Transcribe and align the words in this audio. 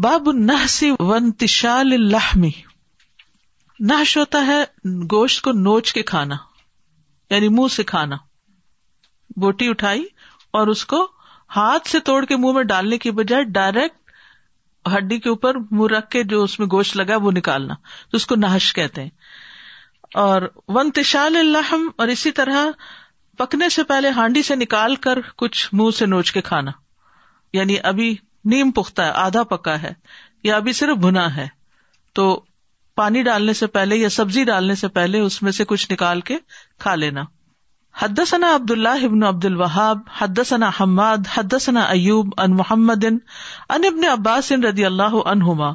باب 0.00 0.28
ہوتا 4.16 4.38
ہے 4.46 4.62
گوشت 5.10 5.42
کو 5.44 5.52
نوچ 5.52 5.92
کے 5.92 6.02
کھانا 6.10 6.34
یعنی 7.30 7.48
منہ 7.56 7.72
سے 7.72 7.82
کھانا 7.90 8.16
بوٹی 9.40 9.68
اٹھائی 9.68 10.04
اور 10.60 10.66
اس 10.68 10.84
کو 10.86 11.04
ہاتھ 11.56 11.88
سے 11.90 12.00
توڑ 12.06 12.24
کے 12.24 12.36
منہ 12.36 12.52
میں 12.56 12.62
ڈالنے 12.72 12.98
کی 12.98 13.10
بجائے 13.20 13.44
ڈائریکٹ 13.58 14.88
ہڈی 14.96 15.18
کے 15.20 15.28
اوپر 15.28 15.56
منہ 15.70 15.94
رکھ 15.96 16.08
کے 16.10 16.22
جو 16.32 16.42
اس 16.42 16.58
میں 16.58 16.66
گوشت 16.72 16.96
لگا 16.96 17.16
وہ 17.22 17.32
نکالنا 17.36 17.74
تو 18.10 18.16
اس 18.16 18.26
کو 18.26 18.34
نہش 18.46 18.72
کہتے 18.74 19.02
ہیں 19.02 19.10
اور 20.26 20.42
ونتشال 20.68 21.36
اللحم 21.36 21.88
اور 21.98 22.08
اسی 22.14 22.32
طرح 22.40 22.66
پکنے 23.38 23.68
سے 23.76 23.82
پہلے 23.92 24.08
ہانڈی 24.16 24.42
سے 24.42 24.54
نکال 24.56 24.96
کر 25.04 25.18
کچھ 25.38 25.68
منہ 25.74 25.90
سے 25.98 26.06
نوچ 26.06 26.32
کے 26.32 26.40
کھانا 26.48 26.70
یعنی 27.52 27.76
ابھی 27.84 28.14
نیم 28.50 28.70
پختہ 28.76 29.02
ہے 29.02 29.10
آدھا 29.24 29.42
پکا 29.50 29.80
ہے 29.82 29.92
یا 30.44 30.56
ابھی 30.56 30.72
صرف 30.78 30.96
بھنا 30.98 31.26
ہے 31.36 31.46
تو 32.18 32.34
پانی 32.96 33.22
ڈالنے 33.22 33.52
سے 33.54 33.66
پہلے 33.76 33.96
یا 33.96 34.08
سبزی 34.14 34.44
ڈالنے 34.44 34.74
سے 34.74 34.88
پہلے 34.96 35.20
اس 35.26 35.42
میں 35.42 35.52
سے 35.58 35.64
کچھ 35.68 35.90
نکال 35.92 36.20
کے 36.30 36.36
کھا 36.84 36.94
لینا 36.94 37.22
حد 37.98 38.18
ثنا 38.26 38.50
اللہ 38.70 39.04
ابن 39.04 39.22
عبد 39.28 39.44
الوہاب 39.44 39.98
حد 40.18 40.38
حماد 40.80 41.26
حد 41.34 41.54
ثنا 41.60 41.82
ایوب 41.94 42.32
ان 42.40 42.54
محمد 42.56 43.04
ان 43.08 43.18
ابن 43.84 44.04
عباس 44.12 44.50
رضی 44.66 44.84
اللہ 44.86 45.16
عنہما 45.32 45.70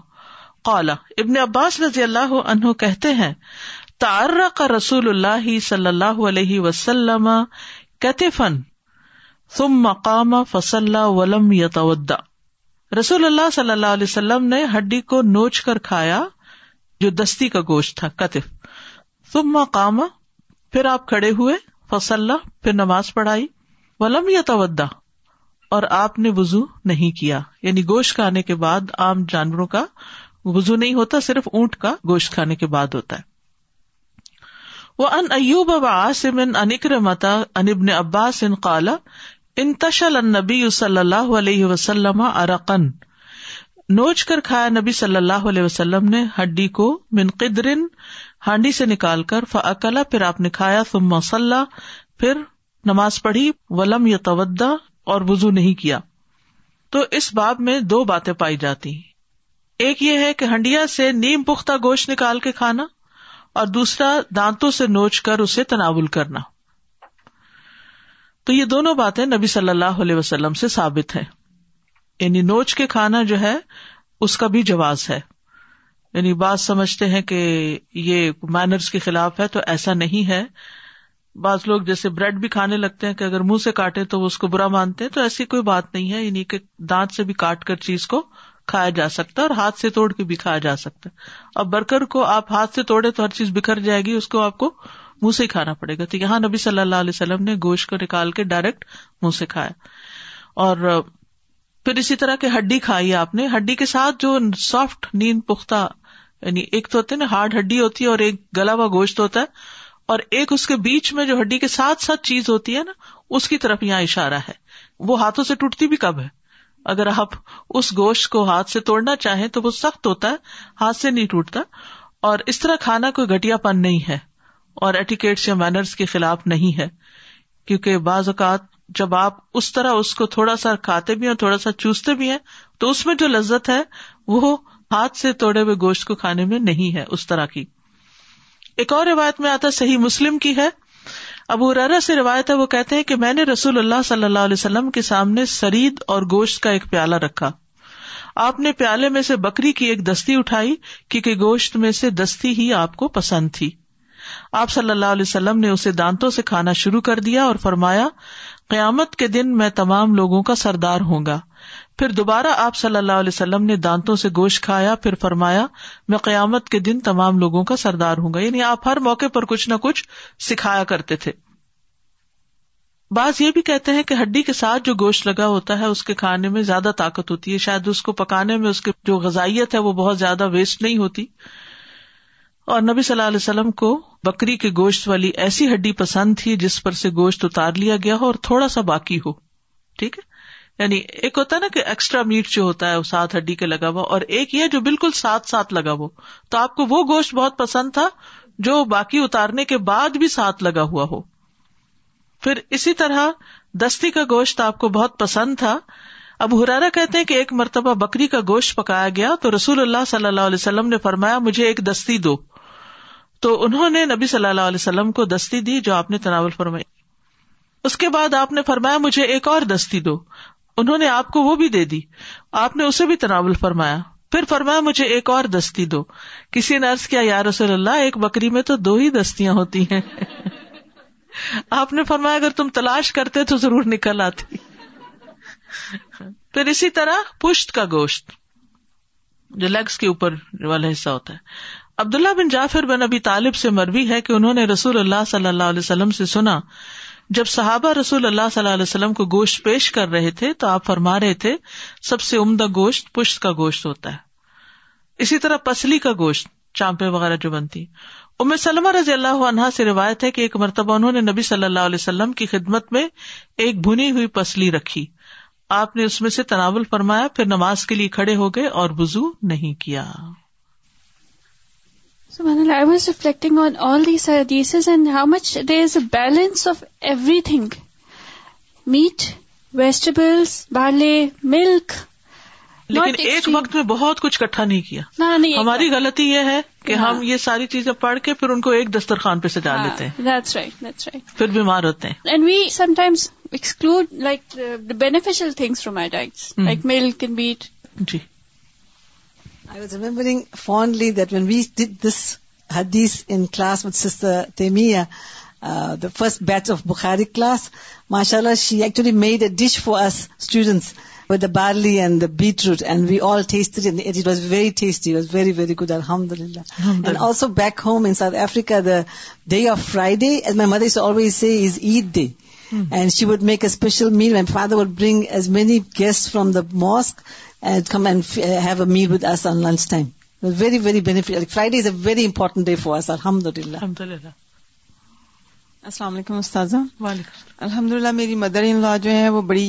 قالا 0.70 0.94
ابن 1.22 1.38
عباس 1.38 1.80
رضی 1.82 2.04
اللہ 2.04 2.34
عنہ 2.54 2.72
کہتے 2.80 3.14
ہیں 3.22 3.34
تعرق 4.00 4.56
کا 4.58 4.68
رسول 4.76 5.10
اللہ 5.10 5.58
صلی 5.68 5.88
اللہ 5.88 6.20
علیہ 6.28 6.60
وسلم 6.60 7.30
کہتے 8.02 8.30
فن 8.38 8.58
سم 9.58 9.80
مقام 9.84 10.34
فصل 10.52 10.96
ولم 11.16 11.52
رسول 12.96 13.26
اللہ 13.26 13.50
صلی 13.54 13.72
اللہ 13.72 13.94
علیہ 13.96 14.08
وسلم 14.10 14.46
نے 14.50 14.64
ہڈی 14.76 15.00
کو 15.12 15.22
نوچ 15.22 15.62
کر 15.62 15.78
کھایا 15.88 16.24
جو 17.02 17.10
دستی 17.24 17.50
کا 17.56 17.62
گوشت 17.68 17.98
تھا 18.04 18.28
قام 19.72 20.00
پھر 20.72 20.86
آپ 20.92 21.08
کھڑے 21.08 21.30
ہوئے 21.40 21.56
فصل 21.90 22.30
پھر 22.64 22.74
نماز 22.74 23.14
پڑھائی 23.14 23.46
ولم 24.00 24.30
یا 24.30 24.42
تودا 24.46 24.86
اور 25.76 25.84
آپ 25.92 26.18
نے 26.20 26.30
وزو 26.38 26.60
نہیں 26.86 27.12
کیا 27.20 27.40
یعنی 27.64 27.84
گوشت 27.88 28.16
کھانے 28.16 28.44
کے 28.44 28.56
بعد 28.66 28.92
عام 28.98 29.24
جانوروں 29.30 29.68
کا 29.76 29.86
وزو 30.46 30.76
نہیں 30.76 30.94
ہوتا 30.94 31.20
صرف 31.24 31.48
اونٹ 31.54 31.76
کا 31.78 31.94
گوشت 32.10 32.34
کھانے 32.34 32.56
کے 32.56 32.68
بعد 32.76 32.94
ہوتا 32.96 33.16
ہے 33.18 33.26
وہ 35.00 35.08
ان 35.16 35.26
اب 35.32 35.44
ببا 35.68 36.02
ان 36.32 36.56
انکر 36.62 36.98
متا 37.08 37.38
عباس 38.00 38.42
ان 38.44 38.56
قالا 38.68 38.96
انتشل 39.62 40.16
النبی 40.16 40.70
صلی 40.78 40.98
اللہ 40.98 41.30
علیہ 41.38 41.66
وسلم 41.66 42.22
ارقن 42.22 42.84
نوچ 44.00 44.24
کر 44.32 44.40
کھایا 44.44 44.68
نبی 44.70 44.92
صلی 44.98 45.16
اللہ 45.16 45.48
علیہ 45.52 45.62
وسلم 45.64 46.10
نے 46.16 46.24
ہڈی 46.38 46.68
کو 46.80 46.86
من 47.20 47.28
قدر 47.40 47.68
ہانڈی 48.48 48.72
سے 48.80 48.86
نکال 48.86 49.24
کر 49.32 49.44
فلا 49.52 50.04
پھر 50.12 50.22
آپ 50.28 50.40
نے 50.40 50.50
کھایا 50.58 50.84
مسلح 51.14 51.64
پھر 52.20 52.42
نماز 52.86 53.22
پڑھی 53.24 53.50
ولم 53.80 54.06
یا 54.08 54.18
تو 54.26 54.36
اور 55.14 55.22
وزو 55.30 55.50
نہیں 55.60 55.74
کیا 55.82 56.00
تو 56.96 57.02
اس 57.20 57.34
باب 57.36 57.60
میں 57.70 57.80
دو 57.94 58.04
باتیں 58.14 58.34
پائی 58.44 58.58
جاتی 58.66 58.92
ایک 59.88 60.04
یہ 60.04 60.18
ہے 60.26 60.34
کہ 60.42 60.46
ہنڈیا 60.54 60.86
سے 60.98 61.12
نیم 61.24 61.44
پختہ 61.52 61.72
گوشت 61.84 62.10
نکال 62.10 62.40
کے 62.48 62.52
کھانا 62.62 62.86
اور 63.60 63.68
دوسرا 63.80 64.16
دانتوں 64.36 64.72
سے 64.82 64.88
نوچ 65.00 65.22
کر 65.30 65.40
اسے 65.48 65.64
تناول 65.74 66.08
کرنا 66.20 66.40
تو 68.48 68.54
یہ 68.54 68.66
دونوں 68.72 68.94
باتیں 68.96 69.26
نبی 69.26 69.48
صلی 69.52 69.70
اللہ 69.70 69.98
علیہ 70.02 70.16
وسلم 70.16 70.54
سے 70.60 70.68
ثابت 70.74 71.16
ہے 71.16 71.24
یعنی 72.20 72.42
نوچ 72.42 72.74
کے 72.82 72.86
کھانا 72.94 73.22
جو 73.32 73.40
ہے 73.40 73.56
اس 74.28 74.38
کا 74.44 74.48
بھی 74.54 74.62
جواز 74.70 75.04
ہے 75.10 75.20
یعنی 76.14 76.32
سمجھتے 76.66 77.06
ہیں 77.10 77.22
کہ 77.32 77.40
یہ 78.04 78.32
مینرس 78.58 78.90
کے 78.92 79.00
خلاف 79.08 79.40
ہے 79.40 79.48
تو 79.56 79.60
ایسا 79.74 79.94
نہیں 79.94 80.28
ہے 80.28 80.44
بعض 81.48 81.68
لوگ 81.68 81.82
جیسے 81.90 82.10
بریڈ 82.20 82.40
بھی 82.46 82.50
کھانے 82.54 82.78
لگتے 82.78 83.08
ہیں 83.08 83.14
کہ 83.16 83.24
اگر 83.24 83.42
منہ 83.50 83.58
سے 83.64 83.72
کاٹے 83.82 84.04
تو 84.14 84.20
وہ 84.20 84.26
اس 84.26 84.38
کو 84.44 84.48
برا 84.56 84.68
مانتے 84.78 85.04
ہیں 85.04 85.12
تو 85.18 85.22
ایسی 85.22 85.46
کوئی 85.56 85.64
بات 85.72 85.94
نہیں 85.94 86.12
ہے 86.12 86.24
یعنی 86.24 86.44
کہ 86.54 86.60
دانت 86.90 87.14
سے 87.16 87.24
بھی 87.24 87.34
کاٹ 87.44 87.64
کر 87.72 87.76
چیز 87.90 88.06
کو 88.14 88.22
کھایا 88.72 88.90
جا 89.02 89.10
سکتا 89.18 89.42
ہے 89.42 89.48
اور 89.48 89.56
ہاتھ 89.58 89.80
سے 89.80 89.90
توڑ 90.00 90.12
کے 90.14 90.24
بھی 90.32 90.36
کھایا 90.46 90.58
جا 90.70 90.76
سکتا 90.86 91.10
ہے 91.10 91.38
اور 91.60 91.66
برکر 91.76 92.06
کو 92.16 92.24
آپ 92.38 92.52
ہاتھ 92.52 92.76
سے 92.76 92.84
توڑے 92.94 93.12
تو 93.12 93.24
ہر 93.26 93.30
چیز 93.42 93.52
بکھر 93.58 93.80
جائے 93.90 94.02
گی 94.06 94.12
اس 94.22 94.28
کو 94.36 94.42
آپ 94.42 94.58
کو 94.64 94.72
منہ 95.22 95.32
سے 95.36 95.46
کھانا 95.48 95.74
پڑے 95.74 95.98
گا 95.98 96.06
تو 96.12 96.18
یہاں 96.18 96.40
نبی 96.40 96.58
صلی 96.64 96.80
اللہ 96.80 96.96
علیہ 97.04 97.16
وسلم 97.16 97.44
نے 97.44 97.56
گوشت 97.64 97.90
کو 97.90 97.96
نکال 98.02 98.32
کے 98.40 98.44
ڈائریکٹ 98.54 98.86
منہ 99.22 99.32
سے 99.38 99.46
کھایا 99.54 99.70
اور 100.66 100.78
پھر 101.86 101.96
اسی 102.00 102.16
طرح 102.22 102.46
ہڈی 102.58 102.78
کھائی 102.88 103.14
آپ 103.16 103.36
نے 103.36 103.48
ہڈی 103.56 103.76
کے 103.82 103.86
ساتھ 103.86 104.16
جو 104.20 104.38
سافٹ 104.60 105.06
نیند 105.14 105.42
پختہ 105.48 105.88
یعنی 106.46 106.62
ایک 106.78 106.88
تو 106.92 106.98
ہوتے 106.98 107.16
نا 107.16 107.26
ہارڈ 107.32 107.56
ہڈی 107.58 107.80
ہوتی 107.80 108.04
ہے 108.06 108.10
اور 108.10 108.20
ایک 108.26 108.42
گلا 108.58 108.74
ہوا 108.74 108.88
گوشت 108.94 109.20
ہوتا 109.20 109.40
ہے 109.40 109.66
اور 110.14 110.20
ایک 110.40 110.54
اس 110.54 110.66
کے 110.68 110.76
بیچ 110.88 111.12
میں 111.14 111.26
جو 111.26 111.40
ہڈی 111.42 111.58
کے 111.60 111.68
ساتھ 111.68 112.04
ساتھ 112.04 112.22
چیز 112.28 112.50
ہوتی 112.50 112.76
ہے 112.78 112.84
نا 112.84 112.92
اس 113.38 113.48
کی 113.50 113.58
طرف 113.64 113.84
یہاں 113.84 114.02
اشارہ 114.02 114.40
ہے 114.48 114.54
وہ 115.08 115.20
ہاتھوں 115.22 115.44
سے 115.44 115.56
ٹوٹتی 115.64 115.88
بھی 115.88 115.98
کب 116.04 116.20
ہے 116.20 116.28
اگر 116.96 117.08
آپ 117.20 117.34
اس 117.78 117.92
گوشت 117.98 118.30
کو 118.32 118.44
ہاتھ 118.50 118.70
سے 118.72 118.80
توڑنا 118.90 119.16
چاہیں 119.28 119.48
تو 119.58 119.62
وہ 119.62 119.72
سخت 119.80 120.08
ہوتا 120.08 120.30
ہے 120.32 120.36
ہاتھ 120.82 120.98
سے 120.98 121.12
نہیں 121.12 121.28
ٹوٹتا 121.32 121.62
اور 122.30 122.40
اس 122.54 122.60
طرح 122.60 122.76
کھانا 122.82 123.12
کوئی 123.16 123.30
گٹیا 123.36 123.58
پن 123.66 123.82
نہیں 123.82 124.00
ہے 124.08 124.18
اور 124.86 124.94
ایٹیکیٹس 124.94 125.48
یا 125.48 125.54
مینرس 125.60 125.96
کے 125.96 126.06
خلاف 126.06 126.46
نہیں 126.48 126.78
ہے 126.78 126.88
کیونکہ 127.68 127.98
بعض 128.08 128.28
اوقات 128.30 128.62
جب 128.98 129.14
آپ 129.16 129.38
اس 129.60 129.72
طرح 129.74 129.94
اس 130.02 130.14
کو 130.16 130.26
تھوڑا 130.36 130.56
سا 130.58 130.76
کھاتے 130.88 131.16
بھی 131.22 131.28
ہیں 131.28 131.34
تھوڑا 131.44 131.58
سا 131.64 131.72
چوستے 131.84 132.14
بھی 132.20 132.30
ہیں 132.30 132.38
تو 132.80 132.90
اس 132.90 133.06
میں 133.06 133.16
جو 133.20 133.28
لذت 133.28 133.70
ہے 133.70 133.82
وہ 134.36 134.56
ہاتھ 134.92 135.18
سے 135.18 135.32
توڑے 135.44 135.62
ہوئے 135.62 135.76
گوشت 135.82 136.06
کو 136.08 136.16
کھانے 136.24 136.46
میں 136.52 136.60
نہیں 136.66 136.96
ہے 136.96 137.04
اس 137.18 137.26
طرح 137.28 137.46
کی 137.54 137.66
ایک 138.82 138.94
اور 138.94 139.06
روایت 139.08 139.40
میں 139.42 139.50
آتا 139.52 139.72
صحیح 139.80 139.98
مسلم 140.04 140.38
کی 140.46 140.56
ہے 140.58 140.68
ابور 141.56 141.76
سے 142.04 142.16
روایت 142.16 142.50
ہے 142.50 142.56
وہ 142.62 142.66
کہتے 142.72 142.96
ہیں 142.96 143.04
کہ 143.12 143.16
میں 143.16 143.34
نے 143.34 143.44
رسول 143.52 143.78
اللہ 143.78 144.02
صلی 144.06 144.24
اللہ 144.24 144.46
علیہ 144.48 144.60
وسلم 144.60 144.90
کے 144.98 145.02
سامنے 145.12 145.46
سرید 145.56 146.02
اور 146.16 146.22
گوشت 146.32 146.60
کا 146.64 146.72
ایک 146.72 146.86
پیالہ 146.92 147.16
رکھا 147.26 147.52
آپ 148.46 148.60
نے 148.60 148.72
پیالے 148.82 149.10
میں 149.10 149.22
سے 149.28 149.36
بکری 149.48 149.72
کی 149.82 149.86
ایک 149.90 150.06
دستی 150.08 150.36
اٹھائی 150.40 150.76
کیونکہ 151.10 151.36
گوشت 151.40 151.78
میں 151.86 151.92
سے 152.02 152.10
دستی 152.24 152.52
ہی 152.58 152.72
آپ 152.84 152.96
کو 153.04 153.08
پسند 153.20 153.50
تھی 153.54 153.70
آپ 154.62 154.70
صلی 154.72 154.92
اللہ 154.92 155.06
علیہ 155.16 155.22
وسلم 155.28 155.60
نے 155.60 155.70
اسے 155.70 155.92
دانتوں 156.00 156.30
سے 156.38 156.42
کھانا 156.52 156.72
شروع 156.82 157.02
کر 157.08 157.20
دیا 157.28 157.44
اور 157.44 157.56
فرمایا 157.62 158.08
قیامت 158.70 159.16
کے 159.16 159.28
دن 159.38 159.56
میں 159.58 159.70
تمام 159.76 160.16
لوگوں 160.16 160.42
کا 160.50 160.56
سردار 160.64 161.02
ہوں 161.12 161.26
گا 161.26 161.40
پھر 162.00 162.12
دوبارہ 162.18 162.48
آپ 162.62 162.76
صلی 162.76 162.96
اللہ 162.96 163.12
علیہ 163.22 163.32
وسلم 163.34 163.64
نے 163.66 163.76
دانتوں 163.86 164.16
سے 164.24 164.30
گوشت 164.38 164.64
کھایا 164.64 164.94
پھر 165.04 165.16
فرمایا 165.22 165.66
میں 166.14 166.18
قیامت 166.24 166.70
کے 166.70 166.80
دن 166.88 167.00
تمام 167.08 167.38
لوگوں 167.40 167.64
کا 167.72 167.76
سردار 167.84 168.18
ہوں 168.26 168.34
گا 168.34 168.40
یعنی 168.40 168.62
آپ 168.64 168.88
ہر 168.88 169.00
موقع 169.08 169.28
پر 169.34 169.46
کچھ 169.54 169.68
نہ 169.70 169.76
کچھ 169.82 170.04
سکھایا 170.50 170.84
کرتے 170.94 171.16
تھے 171.26 171.32
بعض 173.16 173.40
یہ 173.42 173.52
بھی 173.54 173.62
کہتے 173.68 173.92
ہیں 173.94 174.04
کہ 174.08 174.14
ہڈی 174.22 174.42
کے 174.44 174.54
ساتھ 174.54 174.84
جو 174.86 174.94
گوشت 175.00 175.28
لگا 175.28 175.46
ہوتا 175.48 175.78
ہے 175.80 175.86
اس 175.86 176.04
کے 176.04 176.14
کھانے 176.22 176.50
میں 176.56 176.62
زیادہ 176.70 176.92
طاقت 176.98 177.32
ہوتی 177.32 177.54
ہے 177.54 177.58
شاید 177.66 177.88
اس 177.88 178.02
کو 178.08 178.12
پکانے 178.22 178.58
میں 178.64 178.70
اس 178.70 178.82
کی 178.88 178.92
جو 179.08 179.18
غذائیت 179.28 179.74
ہے 179.76 179.80
وہ 179.86 179.94
بہت 180.04 180.18
زیادہ 180.20 180.50
ویسٹ 180.52 180.82
نہیں 180.82 180.98
ہوتی 180.98 181.26
اور 182.76 182.82
نبی 182.82 183.02
صلی 183.02 183.14
اللہ 183.14 183.28
علیہ 183.28 183.36
وسلم 183.42 183.70
کو 183.80 183.90
بکری 184.26 184.56
کے 184.62 184.70
گوشت 184.78 185.08
والی 185.10 185.28
ایسی 185.44 185.68
ہڈی 185.74 185.92
پسند 186.00 186.36
تھی 186.40 186.56
جس 186.64 186.82
پر 186.84 186.92
سے 187.02 187.10
گوشت 187.16 187.44
اتار 187.46 187.74
لیا 187.84 187.96
گیا 188.04 188.16
ہو 188.22 188.26
اور 188.26 188.36
تھوڑا 188.44 188.68
سا 188.74 188.82
باقی 188.90 189.18
ہو 189.26 189.32
ٹھیک 190.00 190.18
ہے 190.20 190.84
یعنی 190.84 190.98
ایک 191.28 191.38
ہوتا 191.38 191.56
ہے 191.56 191.62
نا 191.62 191.68
کہ 191.74 191.84
ایکسٹرا 191.90 192.22
میٹ 192.32 192.48
جو 192.56 192.64
ہوتا 192.64 192.90
ہے 192.92 192.98
وہ 192.98 193.04
سات 193.12 193.36
ہڈی 193.36 193.56
کے 193.62 193.66
لگا 193.66 193.90
ہوا 193.90 194.02
اور 194.18 194.22
ایک 194.40 194.54
یہ 194.56 194.68
جو 194.72 194.80
بالکل 194.90 195.12
ساتھ 195.22 195.48
ساتھ 195.50 195.74
لگا 195.74 195.92
ہو 196.02 196.08
تو 196.50 196.58
آپ 196.58 196.76
کو 196.76 196.86
وہ 196.90 197.02
گوشت 197.14 197.34
بہت 197.36 197.58
پسند 197.58 197.92
تھا 197.94 198.08
جو 198.68 198.84
باقی 198.96 199.24
اتارنے 199.24 199.66
کے 199.72 199.78
بعد 199.92 200.18
بھی 200.18 200.28
ساتھ 200.36 200.64
لگا 200.64 200.82
ہوا 200.92 201.04
ہو 201.12 201.22
پھر 202.44 202.60
اسی 202.80 202.94
طرح 203.04 203.30
دستی 203.86 204.12
کا 204.20 204.24
گوشت 204.30 204.62
آپ 204.62 204.80
کو 204.80 204.90
بہت 205.00 205.18
پسند 205.20 205.56
تھا 205.60 205.78
اب 206.46 206.60
ہرارا 206.62 206.90
کہتے 206.94 207.18
ہیں 207.18 207.26
کہ 207.26 207.34
ایک 207.34 207.54
مرتبہ 207.62 207.94
بکری 208.06 208.28
کا 208.36 208.40
گوشت 208.48 208.76
پکایا 208.76 209.08
گیا 209.16 209.34
تو 209.42 209.56
رسول 209.56 209.80
اللہ 209.82 210.04
صلی 210.08 210.26
اللہ 210.26 210.52
علیہ 210.52 210.62
وسلم 210.62 210.88
نے 210.88 210.98
فرمایا 211.04 211.40
مجھے 211.50 211.66
ایک 211.68 211.86
دستی 211.92 212.18
دو 212.28 212.36
تو 213.42 213.56
انہوں 213.66 213.90
نے 213.96 214.04
نبی 214.14 214.28
صلی 214.28 214.46
اللہ 214.46 214.68
علیہ 214.74 214.82
وسلم 214.82 215.12
کو 215.18 215.26
دستی 215.36 215.60
دی 215.70 215.80
جو 215.88 215.94
آپ 215.94 216.10
نے 216.12 216.18
تناول 216.28 216.52
فرمائی 216.58 216.84
اس 217.90 217.98
کے 218.04 218.10
بعد 218.14 218.34
آپ 218.34 218.52
نے 218.52 218.62
فرمایا 218.68 218.98
مجھے 219.08 219.24
ایک 219.34 219.48
اور 219.48 219.62
دستی 219.74 220.00
دو 220.08 220.18
انہوں 220.82 220.98
نے 220.98 221.08
آپ 221.08 221.26
آپ 221.26 221.32
کو 221.34 221.42
وہ 221.44 221.56
بھی 221.56 221.68
بھی 221.70 221.78
دے 221.78 221.84
دی 221.92 222.00
نے 222.76 222.84
اسے 222.84 223.04
تناول 223.22 223.54
فرمایا 223.60 223.98
فرمایا 224.48 224.60
پھر 224.72 224.82
مجھے 224.88 225.06
ایک 225.16 225.30
اور 225.30 225.44
دستی 225.58 225.86
دو 225.94 226.04
کسی 226.58 226.78
نے 226.78 226.88
عرض 226.88 227.06
کیا 227.08 227.22
یار 227.28 227.46
ایک 227.94 228.18
بکری 228.26 228.50
میں 228.58 228.62
تو 228.72 228.76
دو 228.90 228.96
ہی 228.96 229.10
دستیاں 229.20 229.54
ہوتی 229.60 229.84
ہیں 229.92 230.02
آپ 231.80 231.94
نے 232.00 232.04
فرمایا 232.12 232.36
اگر 232.42 232.56
تم 232.58 232.70
تلاش 232.80 233.12
کرتے 233.20 233.44
تو 233.54 233.58
ضرور 233.66 233.84
نکل 233.96 234.22
آتی 234.28 234.58
پھر 236.18 236.66
اسی 236.76 236.90
طرح 237.00 237.22
پشت 237.42 237.72
کا 237.80 237.86
گوشت 237.92 238.32
جو 239.64 239.68
لیگس 239.68 239.98
کے 239.98 240.08
اوپر 240.08 240.34
والا 240.70 240.92
حصہ 240.92 241.10
ہوتا 241.10 241.34
ہے 241.34 241.66
عبداللہ 242.02 242.34
بن 242.38 242.48
جافر 242.48 242.86
بن 242.86 243.02
ابی 243.02 243.20
طالب 243.28 243.56
سے 243.56 243.70
مروی 243.78 244.08
ہے 244.10 244.20
کہ 244.22 244.34
انہوں 244.34 244.54
نے 244.54 244.64
رسول 244.72 244.98
اللہ 245.00 245.24
صلی 245.28 245.48
اللہ 245.48 245.70
علیہ 245.74 245.80
وسلم 245.80 246.12
سے 246.18 246.26
سنا 246.36 246.60
جب 247.38 247.46
صحابہ 247.54 247.94
رسول 248.00 248.26
اللہ 248.26 248.50
صلی 248.54 248.62
اللہ 248.62 248.74
علیہ 248.74 248.82
وسلم 248.84 249.14
کو 249.14 249.26
گوشت 249.32 249.64
پیش 249.64 249.92
کر 249.92 250.10
رہے 250.10 250.32
تھے 250.42 250.52
تو 250.64 250.68
آپ 250.68 250.86
فرما 250.86 251.20
رہے 251.20 251.34
تھے 251.46 251.56
سب 252.10 252.22
سے 252.22 252.38
عمدہ 252.38 252.66
گوشت 252.76 253.12
پشت 253.14 253.42
کا 253.42 253.52
گوشت 253.64 253.86
ہوتا 253.86 254.12
ہے 254.14 254.18
اسی 255.26 255.38
طرح 255.46 255.58
پسلی 255.66 255.98
کا 256.00 256.12
گوشت 256.20 256.48
چانپے 256.80 257.08
وغیرہ 257.18 257.36
جو 257.42 257.50
بنتی 257.52 257.86
ام 258.40 258.56
سلم 258.60 258.88
رضی 259.00 259.14
اللہ 259.14 259.44
عنہ 259.48 259.70
سے 259.76 259.86
روایت 259.86 260.24
ہے 260.24 260.32
کہ 260.32 260.42
ایک 260.42 260.56
مرتبہ 260.66 260.96
انہوں 260.96 261.12
نے 261.12 261.22
نبی 261.32 261.42
صلی 261.52 261.64
اللہ 261.66 261.92
علیہ 261.92 262.00
وسلم 262.02 262.34
کی 262.42 262.46
خدمت 262.52 262.94
میں 262.94 263.08
ایک 263.66 263.86
بنی 263.88 264.10
ہوئی 264.12 264.28
پسلی 264.38 264.72
رکھی 264.72 265.06
آپ 265.84 265.96
نے 265.96 266.04
اس 266.04 266.22
میں 266.22 266.30
سے 266.40 266.44
تناول 266.54 266.84
فرمایا 266.90 267.28
پھر 267.36 267.46
نماز 267.56 267.86
کے 267.88 267.96
لیے 267.96 268.08
کھڑے 268.20 268.36
ہو 268.44 268.50
گئے 268.56 268.68
اور 268.84 268.90
وزو 269.00 269.30
نہیں 269.54 269.74
کیا 269.82 270.06
balance 276.12 276.68
of 276.68 276.84
everything 277.46 277.68
meat 278.88 279.24
vegetables 279.78 280.64
barley 280.74 281.12
milk 281.56 281.92
لیکن 282.90 283.16
ایک 283.30 283.48
وقت 283.54 283.74
میں 283.76 283.82
بہت 283.84 284.20
کچھ 284.22 284.38
اکٹھا 284.44 284.66
نہیں 284.66 284.82
کیا 284.90 285.02
ہماری 285.60 285.90
غلطی 285.92 286.24
یہ 286.30 286.44
ہے 286.52 286.60
کہ 286.86 286.94
ہم 287.02 287.22
یہ 287.30 287.38
ساری 287.46 287.66
چیزیں 287.72 287.92
پڑھ 288.00 288.20
کے 288.24 288.34
پھر 288.40 288.50
ان 288.50 288.62
کو 288.62 288.70
ایک 288.78 288.94
دسترخوان 288.94 289.40
پہ 289.40 289.48
سجا 289.56 289.76
لیتے 289.84 290.08
ہیں 290.08 291.20
پھر 291.38 291.48
بیمار 291.58 291.84
ہوتے 291.84 292.08
ہیں 292.08 292.30
and 292.34 292.46
we 292.46 292.58
sometimes 292.98 293.28
exclude 293.52 294.14
like 294.30 294.58
beneficial 295.04 295.52
things 295.64 295.84
from 295.84 295.96
my 295.96 296.10
diet 296.10 296.60
like 296.64 296.86
milk 296.94 297.24
and 297.24 297.36
beet 297.38 297.64
G 298.12 298.18
I 299.74 299.80
was 299.80 299.94
remembering 300.02 300.42
fondly 300.64 301.10
we 301.50 301.62
did 301.78 301.92
this 302.04 302.18
ہدیس 302.78 303.12
in 303.36 303.46
class 303.56 303.86
with 303.86 303.96
sister 304.04 304.34
تیمیا 304.60 305.04
the 306.02 306.08
first 306.18 306.44
batch 306.50 306.72
of 306.72 306.82
Bukhari 306.92 307.24
class 307.36 307.62
ماشاء 308.16 308.38
اللہ 308.38 308.54
she 308.64 308.82
actually 308.84 309.12
made 309.24 309.44
a 309.44 309.48
dish 309.64 309.78
for 309.84 310.02
us 310.08 310.18
students 310.42 310.88
with 311.30 311.42
the 311.42 311.48
barley 311.60 311.94
and 312.02 312.22
the 312.22 312.28
beetroot 312.68 312.84
and 312.90 313.10
we 313.10 313.20
all 313.30 313.42
old 313.54 314.16
was 314.28 314.40
very 314.52 314.70
tasty 314.84 315.14
was 315.16 315.26
very 315.34 315.52
very 315.62 315.76
good 315.82 315.92
الحمد 316.00 316.32
للہ 316.40 316.62
and 316.94 317.18
also 317.28 317.48
back 317.62 317.82
home 317.86 318.06
in 318.08 318.14
South 318.22 318.36
Africa 318.48 318.80
the 318.86 318.98
day 319.56 319.68
of 319.70 319.80
fry 319.92 320.16
my 320.56 320.66
mother 320.74 320.86
is 320.92 320.98
always 321.08 321.36
see 321.42 321.52
as 321.68 321.80
Eid 321.94 322.14
day 322.18 322.28
and 322.72 323.12
she 323.14 323.26
would 323.26 323.44
make 323.50 323.64
a 323.64 323.68
special 323.70 324.10
meal 324.24 324.36
and 324.36 324.50
father 324.54 324.76
would 324.76 324.88
bring 325.00 325.24
as 325.38 325.48
many 325.60 325.78
guest 326.00 326.32
from 326.32 326.52
the 326.52 326.60
mosque 326.86 327.22
and 327.62 327.74
and 327.76 327.88
come 327.90 328.08
have 328.08 328.44
a 328.82 328.90
meal 328.94 329.12
with 329.12 329.24
us 329.32 329.46
on 329.48 329.58
lunch 329.68 329.88
time 329.90 330.06
very 330.60 330.80
very 330.80 331.02
bash 331.02 331.32
Friday 331.50 331.78
is 331.80 331.86
a 331.86 331.92
very 332.10 332.26
important 332.26 332.66
day 332.66 332.76
for 332.84 333.02
sir 333.08 333.14
الحمد 333.14 333.46
للہ 333.58 333.68
الحمد 333.78 334.02
للہ 334.10 334.28
السلام 335.88 336.16
علیکم 336.16 336.40
وعلیکم 337.04 337.64
الحمد 337.66 337.92
للہ 337.92 338.12
میری 338.14 338.34
مدر 338.36 338.64
ان 338.68 338.80
لا 338.82 338.96
جو 339.04 339.10
ہے 339.12 339.28
وہ 339.36 339.42
بڑی 339.52 339.68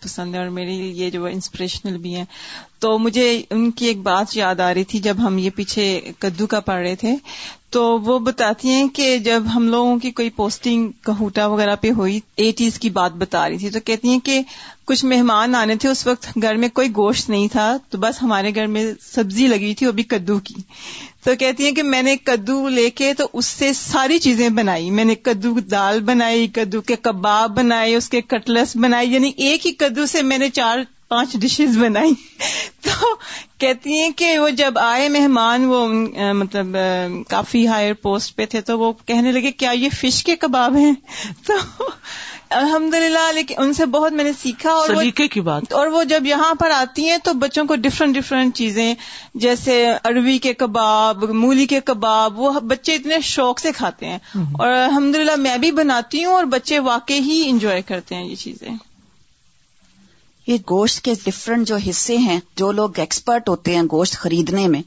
پسند 0.00 0.34
ہے 0.34 0.38
اور 0.38 0.48
میرے 0.56 0.70
لیے 0.80 1.08
جو 1.10 1.24
انسپریشنل 1.26 1.96
بھی 1.98 2.14
ہیں 2.16 2.24
تو 2.80 2.96
مجھے 3.04 3.24
ان 3.54 3.70
کی 3.78 3.86
ایک 3.86 4.00
بات 4.08 4.36
یاد 4.36 4.60
آ 4.60 4.72
رہی 4.74 4.84
تھی 4.90 4.98
جب 5.06 5.22
ہم 5.26 5.38
یہ 5.38 5.50
پیچھے 5.56 5.86
کدو 6.24 6.46
کا 6.54 6.60
پڑھ 6.68 6.82
رہے 6.86 6.96
تھے 7.04 7.14
تو 7.76 7.84
وہ 8.06 8.18
بتاتی 8.26 8.72
ہیں 8.72 8.86
کہ 8.94 9.16
جب 9.28 9.44
ہم 9.54 9.68
لوگوں 9.70 9.96
کی 10.02 10.10
کوئی 10.20 10.30
پوسٹنگ 10.42 10.90
کہوٹا 11.06 11.46
وغیرہ 11.54 11.76
پہ 11.80 11.90
ہوئی 12.00 12.20
ایٹیز 12.44 12.78
کی 12.78 12.90
بات 13.00 13.16
بتا 13.24 13.48
رہی 13.48 13.58
تھی 13.58 13.70
تو 13.70 13.80
کہتی 13.84 14.08
ہیں 14.08 14.18
کہ 14.24 14.40
کچھ 14.90 15.04
مہمان 15.04 15.54
آنے 15.62 15.76
تھے 15.84 15.88
اس 15.88 16.06
وقت 16.06 16.28
گھر 16.42 16.56
میں 16.64 16.68
کوئی 16.74 16.88
گوشت 16.96 17.30
نہیں 17.30 17.48
تھا 17.52 17.76
تو 17.90 17.98
بس 17.98 18.22
ہمارے 18.22 18.54
گھر 18.54 18.66
میں 18.76 18.86
سبزی 19.12 19.46
لگی 19.46 19.74
تھی 19.78 19.86
وہ 19.86 19.92
بھی 19.92 20.02
کدو 20.12 20.38
کی 20.44 20.60
تو 21.26 21.32
کہتی 21.38 21.64
ہیں 21.64 21.70
کہ 21.74 21.82
میں 21.82 22.00
نے 22.02 22.14
کدو 22.24 22.56
لے 22.72 22.88
کے 22.98 23.12
تو 23.18 23.24
اس 23.38 23.46
سے 23.60 23.72
ساری 23.72 24.18
چیزیں 24.26 24.48
بنائی 24.58 24.90
میں 24.98 25.04
نے 25.04 25.14
کدو 25.28 25.52
دال 25.70 26.00
بنائی 26.10 26.46
کدو 26.58 26.80
کے 26.90 26.96
کباب 27.02 27.56
بنائے 27.56 27.94
اس 27.94 28.08
کے 28.08 28.20
کٹلس 28.34 28.74
بنائے 28.82 29.06
یعنی 29.06 29.30
ایک 29.46 29.66
ہی 29.66 29.72
کدو 29.80 30.06
سے 30.12 30.22
میں 30.28 30.38
نے 30.38 30.48
چار 30.58 30.78
پانچ 31.08 31.32
ڈشز 31.44 31.76
بنائی 31.80 32.12
تو 32.86 33.14
کہتی 33.64 33.98
ہیں 34.00 34.08
کہ 34.16 34.38
وہ 34.38 34.48
جب 34.62 34.78
آئے 34.82 35.08
مہمان 35.16 35.64
وہ 35.72 35.84
مطلب 36.42 36.76
کافی 37.28 37.66
ہائر 37.68 37.92
پوسٹ 38.02 38.36
پہ 38.36 38.46
تھے 38.54 38.60
تو 38.70 38.78
وہ 38.78 38.92
کہنے 39.06 39.32
لگے 39.32 39.52
کیا 39.64 39.70
یہ 39.82 39.88
فش 40.00 40.22
کے 40.24 40.36
کباب 40.46 40.76
ہیں 40.76 40.92
تو 41.46 41.56
الحمد 42.54 42.94
للہ 42.94 43.30
لیکن 43.34 43.54
ان 43.62 43.72
سے 43.74 43.84
بہت 43.92 44.12
میں 44.12 44.24
نے 44.24 44.30
سیکھا 44.42 44.72
اور 45.78 45.86
وہ 45.92 46.02
جب 46.08 46.26
یہاں 46.26 46.52
پر 46.58 46.70
آتی 46.70 47.08
ہیں 47.08 47.16
تو 47.24 47.32
بچوں 47.44 47.64
کو 47.66 47.74
ڈفرینٹ 47.84 48.16
ڈفرینٹ 48.16 48.54
چیزیں 48.56 48.94
جیسے 49.44 49.84
اربی 50.04 50.36
کے 50.46 50.52
کباب 50.58 51.24
مولی 51.42 51.66
کے 51.74 51.80
کباب 51.84 52.38
وہ 52.40 52.52
بچے 52.72 52.94
اتنے 52.94 53.18
شوق 53.34 53.60
سے 53.60 53.72
کھاتے 53.76 54.08
ہیں 54.08 54.18
اور 54.58 54.68
الحمد 54.68 55.14
للہ 55.16 55.36
میں 55.38 55.56
بھی 55.64 55.70
بناتی 55.80 56.24
ہوں 56.24 56.34
اور 56.34 56.44
بچے 56.56 56.78
واقعی 56.90 57.20
ہی 57.30 57.42
انجوائے 57.48 57.80
کرتے 57.88 58.14
ہیں 58.14 58.24
یہ 58.28 58.34
چیزیں 58.44 58.70
یہ 60.46 60.56
گوشت 60.70 61.00
کے 61.04 61.14
ڈفرینٹ 61.24 61.66
جو 61.68 61.76
حصے 61.88 62.16
ہیں 62.24 62.38
جو 62.56 62.70
لوگ 62.72 62.98
ایکسپرٹ 63.00 63.48
ہوتے 63.48 63.74
ہیں 63.74 63.82
گوشت 63.92 64.16
خریدنے 64.18 64.66
میں 64.74 64.82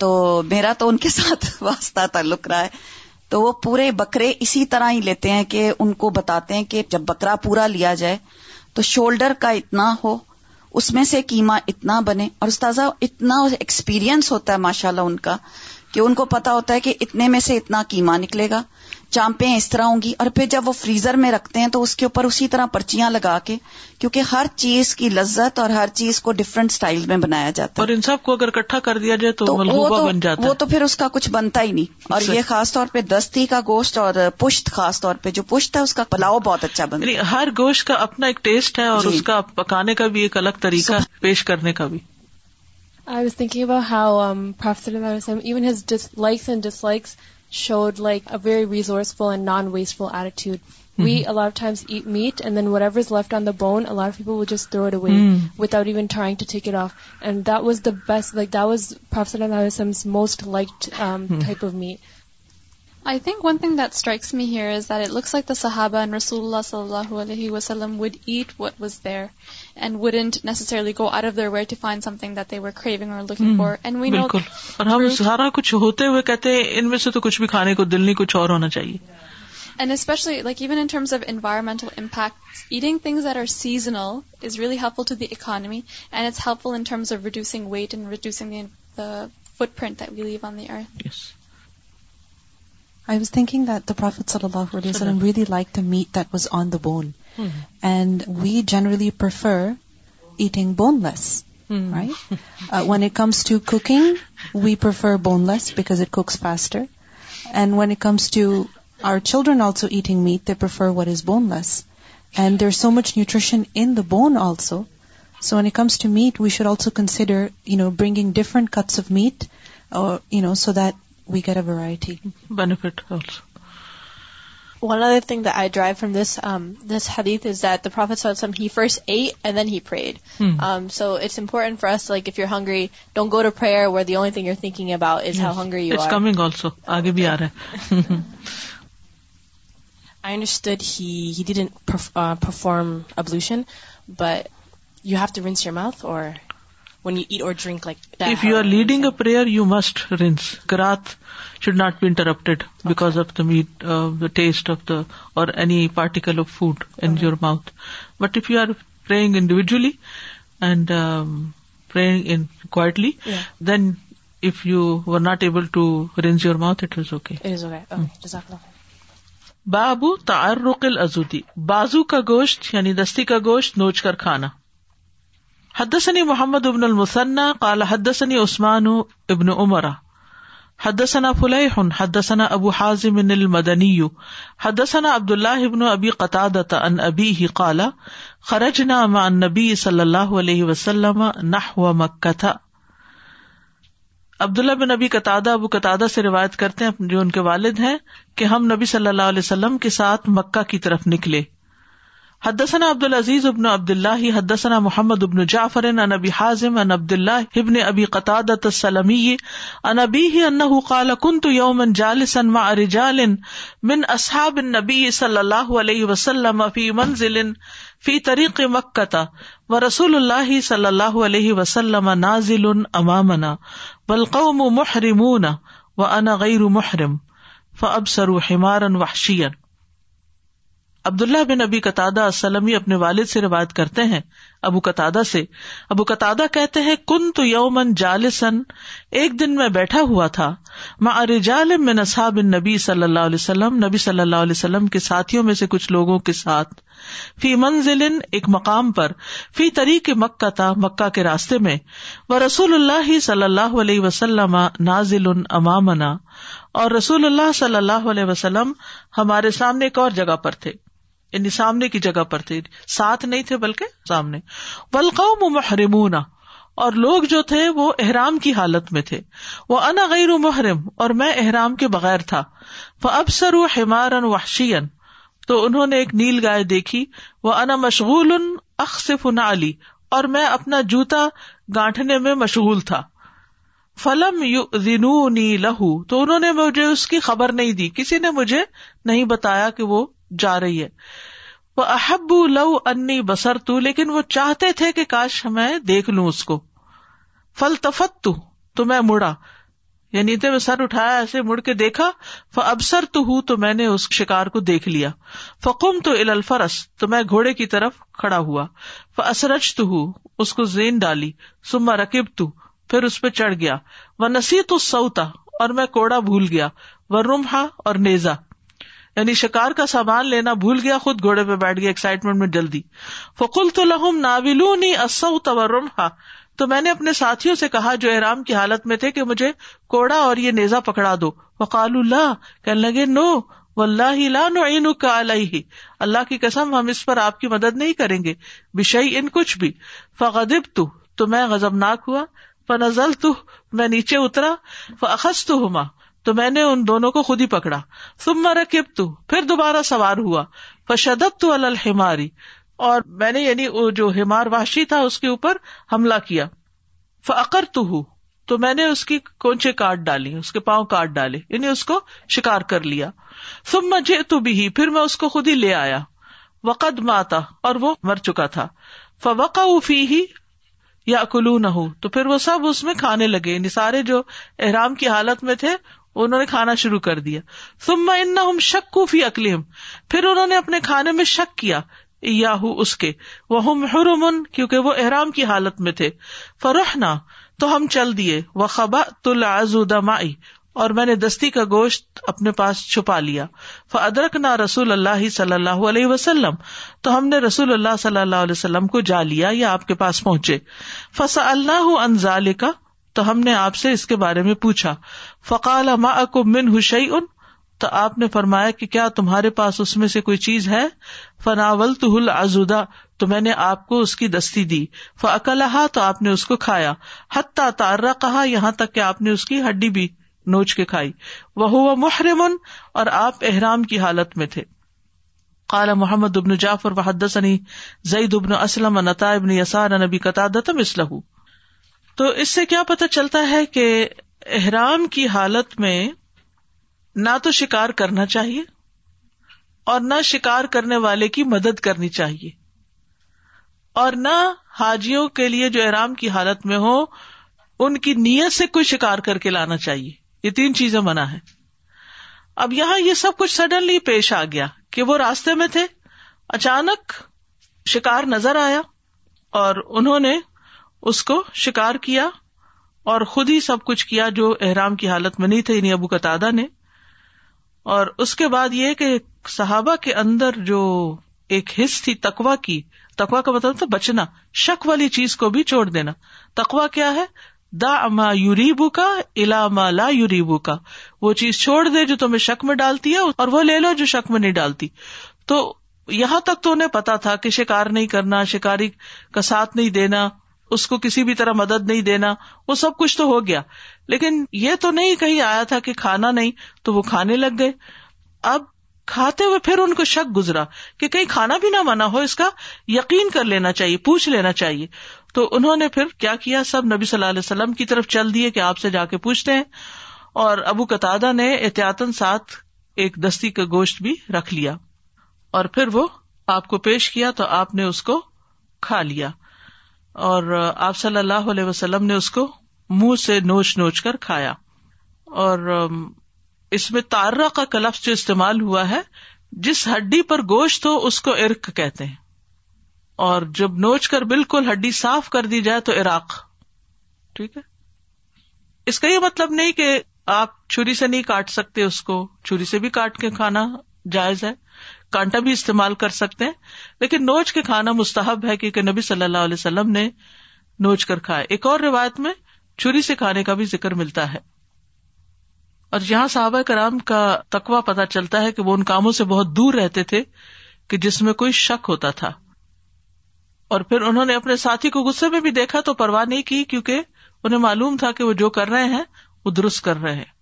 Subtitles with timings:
[0.00, 0.10] تو
[0.50, 2.68] میرا تو ان کے ساتھ واسطہ تعلق رہا ہے
[3.30, 6.82] تو وہ پورے بکرے اسی طرح ہی لیتے ہیں کہ ان کو بتاتے ہیں کہ
[6.90, 8.16] جب بکرا پورا لیا جائے
[8.74, 10.16] تو شولڈر کا اتنا ہو
[10.80, 15.16] اس میں سے کیما اتنا بنے اور استاذہ اتنا ایکسپیرینس ہوتا ہے ماشاء اللہ ان
[15.26, 15.36] کا
[15.92, 18.62] کہ ان کو پتا ہوتا ہے کہ اتنے میں سے اتنا کیما نکلے گا
[19.14, 21.94] چانپیں اس طرح ہوں گی اور پھر جب وہ فریزر میں رکھتے ہیں تو اس
[21.96, 23.56] کے اوپر اسی طرح پرچیاں لگا کے
[24.04, 27.82] کیونکہ ہر چیز کی لذت اور ہر چیز کو ڈفرنٹ اسٹائل میں بنایا جاتا ہے
[27.84, 30.48] اور ان سب کو اگر اکٹھا کر دیا جائے تو تو وہ تو بن جاتا
[30.48, 33.44] وہ تو پھر اس کا کچھ بنتا ہی نہیں اور یہ خاص طور پہ دستی
[33.52, 34.14] کا گوشت اور
[34.44, 37.30] پشت خاص طور پہ جو پشت ہے اس کا پلاؤ بہت اچھا بنتا ہے یعنی
[37.32, 40.36] ہر گوشت کا اپنا ایک ٹیسٹ ہے اور جی۔ اس کا پکانے کا بھی ایک
[40.42, 41.98] الگ طریقہ پیش کرنے کا بھی
[43.20, 44.18] I was how
[44.58, 45.70] even
[46.18, 47.20] dislikes likes and
[47.62, 48.90] should like ways
[49.20, 50.46] و non waste for eat
[51.04, 52.64] we الف time
[57.64, 58.56] was the best like
[59.66, 59.92] رسول
[66.62, 69.24] صلی اللہ وسلم what was there
[69.82, 73.12] and wouldn't necessarily go out of there where to find something that they were craving
[73.12, 76.88] or looking for and we know اور ہم سارا کچھ ہوتے ہوئے کہتے ہیں ان
[76.88, 78.96] میں سے تو کچھ بھی کھانے کو دل نہیں کچھ اور ہونا چاہیے
[79.78, 84.58] and especially like even in terms of environmental impact eating things are are seasonal is
[84.58, 88.52] really helpful to the economy and it's helpful in terms of reducing waste and reducing
[89.78, 91.08] footprint that we leave on the earth
[93.10, 96.26] I was thinking that the prophet صلی اللہ علیہ وسلم really like the meat that
[96.32, 97.60] was on the bone Mm-hmm.
[97.82, 99.76] And we generally prefer
[100.38, 101.92] eating boneless, hmm.
[101.92, 102.14] right?
[102.70, 104.16] Uh, when it comes to cooking,
[104.52, 106.88] we prefer boneless because it cooks faster.
[107.52, 108.68] And when it comes to
[109.02, 111.84] our children also eating meat, they prefer what is boneless.
[112.36, 114.86] And there's so much nutrition in the bone also.
[115.40, 117.50] So when it comes to meat, we should also consider,
[117.92, 119.46] bringing different cuts of meat,
[119.92, 120.20] or
[120.54, 120.94] so that
[121.26, 122.20] we get a variety.
[122.48, 123.42] Benefit also.
[124.82, 126.12] One of the thing the I drive from
[126.90, 127.60] distress
[128.74, 130.16] first aid then head
[130.92, 133.28] so it's important first like you hungering
[134.94, 135.24] about
[135.56, 135.92] hungries
[140.22, 143.62] I instant perform ablution
[144.18, 144.48] but
[145.06, 146.12] you have to wiser off oh
[147.06, 147.16] should
[151.76, 153.84] not be interrupted because of the meat
[154.70, 154.98] of the
[155.60, 157.66] any particle of food and your mouth
[158.22, 158.68] but if you are
[159.12, 159.90] individually
[160.68, 162.42] and in
[162.76, 163.10] quietly
[163.66, 163.82] then
[164.48, 165.82] if you were not able to
[166.24, 167.34] rinse your mouth it okay
[169.74, 174.48] بابو تعرق الازودی بازو کا گوشت یعنی دستی کا گوشت نوچ کر کھانا
[175.78, 178.84] حدثني محمد ابن المثنى قال حدثني عثمان
[179.34, 179.86] ابن عمر
[180.84, 181.32] حدثنا
[182.00, 184.00] حدثنا ابو حازم المدنی
[184.66, 187.88] حدثنا عبداللہ ابن ابيه قطع کالا
[188.50, 191.18] خرج النبي صلی اللہ علیہ وسلم
[194.56, 197.96] بن نبی اللہ ابو قطع سے روایت کرتے ہیں جو ان کے والد ہیں
[198.42, 201.42] کہ ہم نبی صلی اللہ علیہ وسلم کے ساتھ مکہ کی طرف نکلے
[202.44, 206.90] حدثنا عبد العزیز ابن عبد اللہ حدثنا محمد ابن جعفر ان ابی حازم ان ان
[206.96, 208.68] عبد اللہ ابن ابی قطعۃ
[216.74, 217.38] فی منظل
[218.04, 219.24] فی طریق مکتہ
[219.68, 222.70] و رسول اللہ صلی اللہ علیہ وسلم نازل
[223.04, 223.44] امامن
[224.08, 227.16] بل قوم و محرم و ان غیر محرم
[227.80, 229.62] فابصروا حمارا حمارن
[231.08, 234.20] عبداللہ بن ابی قطع اسلم اپنے والد سے روایت کرتے ہیں
[234.68, 235.42] ابو قطع سے
[235.94, 238.60] ابو قطع کہتے ہیں کن تو یومن جال سن
[239.22, 240.48] ایک دن میں بیٹھا ہوا تھا
[241.06, 245.42] ما ارجال بن نبی صلی اللہ علیہ وسلم نبی صلی اللہ علیہ وسلم کے ساتھیوں
[245.50, 246.72] میں سے کچھ لوگوں کے ساتھ
[247.42, 249.12] فی منزل ایک مقام پر
[249.56, 251.76] فی طریق مکہ تھا مکہ کے راستے میں
[252.28, 254.56] وہ رسول اللہ صلی اللہ علیہ وسلم
[254.88, 255.26] نازل
[255.60, 256.12] امامنا
[256.82, 258.72] اور رسول اللہ صلی اللہ علیہ وسلم
[259.18, 260.72] ہمارے سامنے ایک اور جگہ پر تھے
[261.34, 262.60] یعنی سامنے کی جگہ پر تھے
[262.96, 264.38] ساتھ نہیں تھے بلکہ سامنے
[265.56, 265.96] محرم
[266.84, 269.20] اور لوگ جو تھے وہ احرام کی حالت میں تھے
[269.68, 269.78] وہ
[270.10, 272.42] غیر محرم اور میں احرام کے بغیر تھا
[273.04, 274.86] وہ ابسر وحشین
[275.46, 277.04] تو انہوں نے ایک نیل گائے دیکھی
[277.48, 278.48] وہ انا مشغول ان
[278.86, 279.72] اخصف علی
[280.18, 281.26] اور میں اپنا جوتا
[281.74, 283.02] گانٹنے میں مشغول تھا
[284.02, 284.42] فلم
[285.66, 288.62] لہو تو انہوں نے مجھے اس کی خبر نہیں دی کسی نے مجھے
[289.10, 290.06] نہیں بتایا کہ وہ
[290.42, 290.88] جا رہی ہے
[291.76, 296.26] وہ احب لو انی بسر تو لیکن وہ چاہتے تھے کہ کاش میں دیکھ لوں
[296.28, 296.58] اس کو
[297.58, 299.32] تو, تو میں میں مڑا
[300.12, 302.08] یعنی سر اٹھایا ایسے مڑ کے دیکھا
[302.64, 305.10] ابسر تو ہوں تو میں نے اس شکار کو دیکھ لیا
[305.64, 308.66] فکم تو الفرس تو میں گھوڑے کی طرف کھڑا ہوا
[309.24, 310.12] اثرج تو ہوں
[310.44, 311.30] اس کو زین ڈالی
[311.72, 312.50] سما رکیب تو
[312.90, 313.76] پھر اس پہ چڑھ گیا
[314.18, 315.22] وہ نسی تو سوتا
[315.60, 316.68] اور میں کوڑا بھول گیا
[317.10, 318.32] وہ رمحا اور نیزا
[319.16, 322.80] یعنی شکار کا سامان لینا بھول گیا خود گھوڑے پہ بیٹھ گیا ایکسائٹمنٹ میں جلدی
[323.38, 324.62] فکل تو لہم ناول
[326.68, 329.50] میں نے اپنے ساتھیوں سے کہا جو احرام کی حالت میں تھے کہ مجھے
[329.94, 331.30] کوڑا اور یہ نیزا پکڑا دو
[331.60, 332.32] وقال اللہ
[332.64, 333.24] کہنے لگے نو
[333.76, 338.34] و اللہ کا اللہ کی قسم ہم اس پر آپ کی مدد نہیں کریں گے
[338.78, 339.72] بشئی ان کچھ بھی
[340.74, 340.86] تو
[341.22, 342.24] تو غزم ناک ہوا
[343.72, 344.54] میں نیچے اترا
[345.00, 345.82] فخص تو ہما
[346.24, 347.78] تو میں نے ان دونوں کو خود ہی پکڑا
[348.24, 350.44] ثم رکب تو پھر دوبارہ سوار ہوا
[350.88, 352.28] فشدت تو الحماری
[352.86, 353.66] اور میں نے یعنی
[353.96, 355.56] جو ہمار واشی تھا اس کے اوپر
[355.92, 356.46] حملہ کیا
[357.26, 358.02] فکر تو ہوں
[358.52, 361.84] تو میں نے اس کی کونچے کاٹ ڈالی اس کے پاؤں کاٹ ڈالے یعنی اس
[361.90, 362.00] کو
[362.36, 363.10] شکار کر لیا
[363.72, 365.98] ثم مجھے تو بھی پھر میں اس کو خود ہی لے آیا
[366.70, 368.66] وقد ماتا اور وہ مر چکا تھا
[369.22, 370.24] فوقا فی ہی
[371.06, 374.22] یا کلو نہ ہو تو پھر وہ سب اس میں کھانے لگے یعنی سارے جو
[374.66, 375.74] احرام کی حالت میں تھے
[376.22, 377.40] انہوں نے کھانا شروع کر دیا
[379.26, 379.62] اکلیم
[380.10, 381.80] پھر انہوں نے اپنے کھانے میں شک کیا
[382.32, 383.12] یاہو اس کے
[383.50, 383.74] وہ
[384.52, 386.10] کیونکہ احرام کی حالت میں تھے
[386.62, 387.14] فرحنا
[387.60, 389.76] تو ہم چل دیے وہ خبا تو لاز
[390.82, 393.44] اور میں نے دستی کا گوشت اپنے پاس چھپا لیا
[393.98, 396.54] ادرک نہ رسول اللہ صلی اللہ علیہ وسلم
[397.02, 399.94] تو ہم نے رسول اللہ صلی اللہ علیہ وسلم کو جا لیا یا آپ کے
[400.00, 400.58] پاس پہنچے
[401.16, 402.70] فسا اللہ انزال کا
[403.18, 404.94] تو ہم نے آپ سے اس کے بارے میں پوچھا
[405.50, 407.24] فقال ماق اب من حش ان
[407.80, 410.84] تو آپ نے فرمایا کہ کیا تمہارے پاس اس میں سے کوئی چیز ہے
[411.44, 414.84] فناول تو میں نے آپ کو اس کی دستی دی
[415.20, 416.92] فقلاح تو آپ نے اس کو کھایا
[417.78, 420.06] تارہ کہا یہاں تک کہ آپ نے اس کی ہڈی بھی
[420.54, 421.12] نوچ کے کھائی
[421.56, 422.56] وہ محرم ان
[423.02, 424.62] اور آپ احرام کی حالت میں تھے
[425.74, 426.56] قال محمد ابن
[428.60, 430.46] اسلم نتا ابن یسار نبی قطع
[430.76, 431.02] مثلہ
[432.16, 433.86] تو اس سے کیا پتا چلتا ہے کہ
[434.56, 436.08] احرام کی حالت میں
[437.24, 438.62] نہ تو شکار کرنا چاہیے
[439.92, 442.50] اور نہ شکار کرنے والے کی مدد کرنی چاہیے
[444.02, 444.34] اور نہ
[444.80, 446.94] حاجیوں کے لیے جو احرام کی حالت میں ہو
[447.86, 450.10] ان کی نیت سے کوئی شکار کر کے لانا چاہیے
[450.44, 451.38] یہ تین چیزیں منع ہے
[452.64, 455.86] اب یہاں یہ سب کچھ سڈنلی پیش آ گیا کہ وہ راستے میں تھے
[456.58, 457.12] اچانک
[457.90, 458.80] شکار نظر آیا
[459.62, 460.38] اور انہوں نے
[461.12, 462.28] اس کو شکار کیا
[463.12, 466.06] اور خود ہی سب کچھ کیا جو احرام کی حالت میں نہیں تھے یعنی ابو
[466.12, 466.64] قطع نے
[467.94, 469.08] اور اس کے بعد یہ کہ
[469.56, 470.78] صحابہ کے اندر جو
[471.56, 472.80] ایک حص تھی تقوا کی
[473.16, 474.24] تقوا کا مطلب تھا بچنا
[474.66, 476.12] شک والی چیز کو بھی چھوڑ دینا
[476.62, 477.24] تقوا کیا ہے
[477.82, 479.06] دا اما یوریب کا
[479.44, 480.76] الا ما لا یوریبو کا
[481.22, 484.04] وہ چیز چھوڑ دے جو تمہیں شک میں ڈالتی ہے اور وہ لے لو جو
[484.14, 484.88] شک میں نہیں ڈالتی
[485.52, 485.58] تو
[486.22, 488.88] یہاں تک تو انہیں پتا تھا کہ شکار نہیں کرنا شکاری
[489.34, 490.28] کا ساتھ نہیں دینا
[490.72, 492.32] اس کو کسی بھی طرح مدد نہیں دینا
[492.68, 493.60] وہ سب کچھ تو ہو گیا
[494.12, 496.50] لیکن یہ تو نہیں کہیں آیا تھا کہ کھانا نہیں
[496.84, 497.72] تو وہ کھانے لگ گئے
[498.52, 498.62] اب
[499.12, 500.64] کھاتے ہوئے پھر ان کو شک گزرا
[500.98, 502.48] کہ کہیں کھانا بھی نہ منا ہو اس کا
[502.92, 504.86] یقین کر لینا چاہیے پوچھ لینا چاہیے
[505.34, 508.32] تو انہوں نے پھر کیا کیا سب نبی صلی اللہ علیہ وسلم کی طرف چل
[508.34, 509.62] دیے کہ آپ سے جا کے پوچھتے ہیں
[510.44, 512.52] اور ابو قطع نے احتیاطن ساتھ
[513.02, 514.74] ایک دستی کا گوشت بھی رکھ لیا
[515.58, 516.06] اور پھر وہ
[516.56, 518.20] آپ کو پیش کیا تو آپ نے اس کو
[518.86, 519.30] کھا لیا
[520.26, 522.46] اور آپ صلی اللہ علیہ وسلم نے اس کو
[522.98, 524.52] منہ سے نوچ نوچ کر کھایا
[525.44, 525.72] اور
[526.78, 529.00] اس میں تارہ کا کلفس جو استعمال ہوا ہے
[529.68, 532.14] جس ہڈی پر گوشت ہو اس کو ارق کہتے ہیں
[533.26, 536.38] اور جب نوچ کر بالکل ہڈی صاف کر دی جائے تو عراق
[537.36, 537.62] ٹھیک ہے
[538.92, 539.98] اس کا یہ مطلب نہیں کہ
[540.40, 543.66] آپ چھری سے نہیں کاٹ سکتے اس کو چھری سے بھی کاٹ کے کھانا
[544.12, 544.52] جائز ہے
[545.14, 546.52] کانٹا بھی استعمال کر سکتے ہیں
[547.00, 550.08] لیکن نوچ کے کھانا مستحب ہے کیونکہ نبی صلی اللہ علیہ وسلم نے
[550.86, 552.32] نوچ کر کھائے ایک اور روایت میں
[552.84, 554.38] چھری سے کھانے کا بھی ذکر ملتا ہے
[555.96, 557.20] اور یہاں صحابہ کرام کا
[557.56, 560.22] تقوا پتا چلتا ہے کہ وہ ان کاموں سے بہت دور رہتے تھے
[560.90, 562.30] کہ جس میں کوئی شک ہوتا تھا
[563.74, 566.62] اور پھر انہوں نے اپنے ساتھی کو غصے میں بھی دیکھا تو پرواہ نہیں کی
[566.74, 567.02] کیونکہ
[567.44, 569.04] انہیں معلوم تھا کہ وہ جو کر رہے ہیں
[569.44, 570.32] وہ درست کر رہے ہیں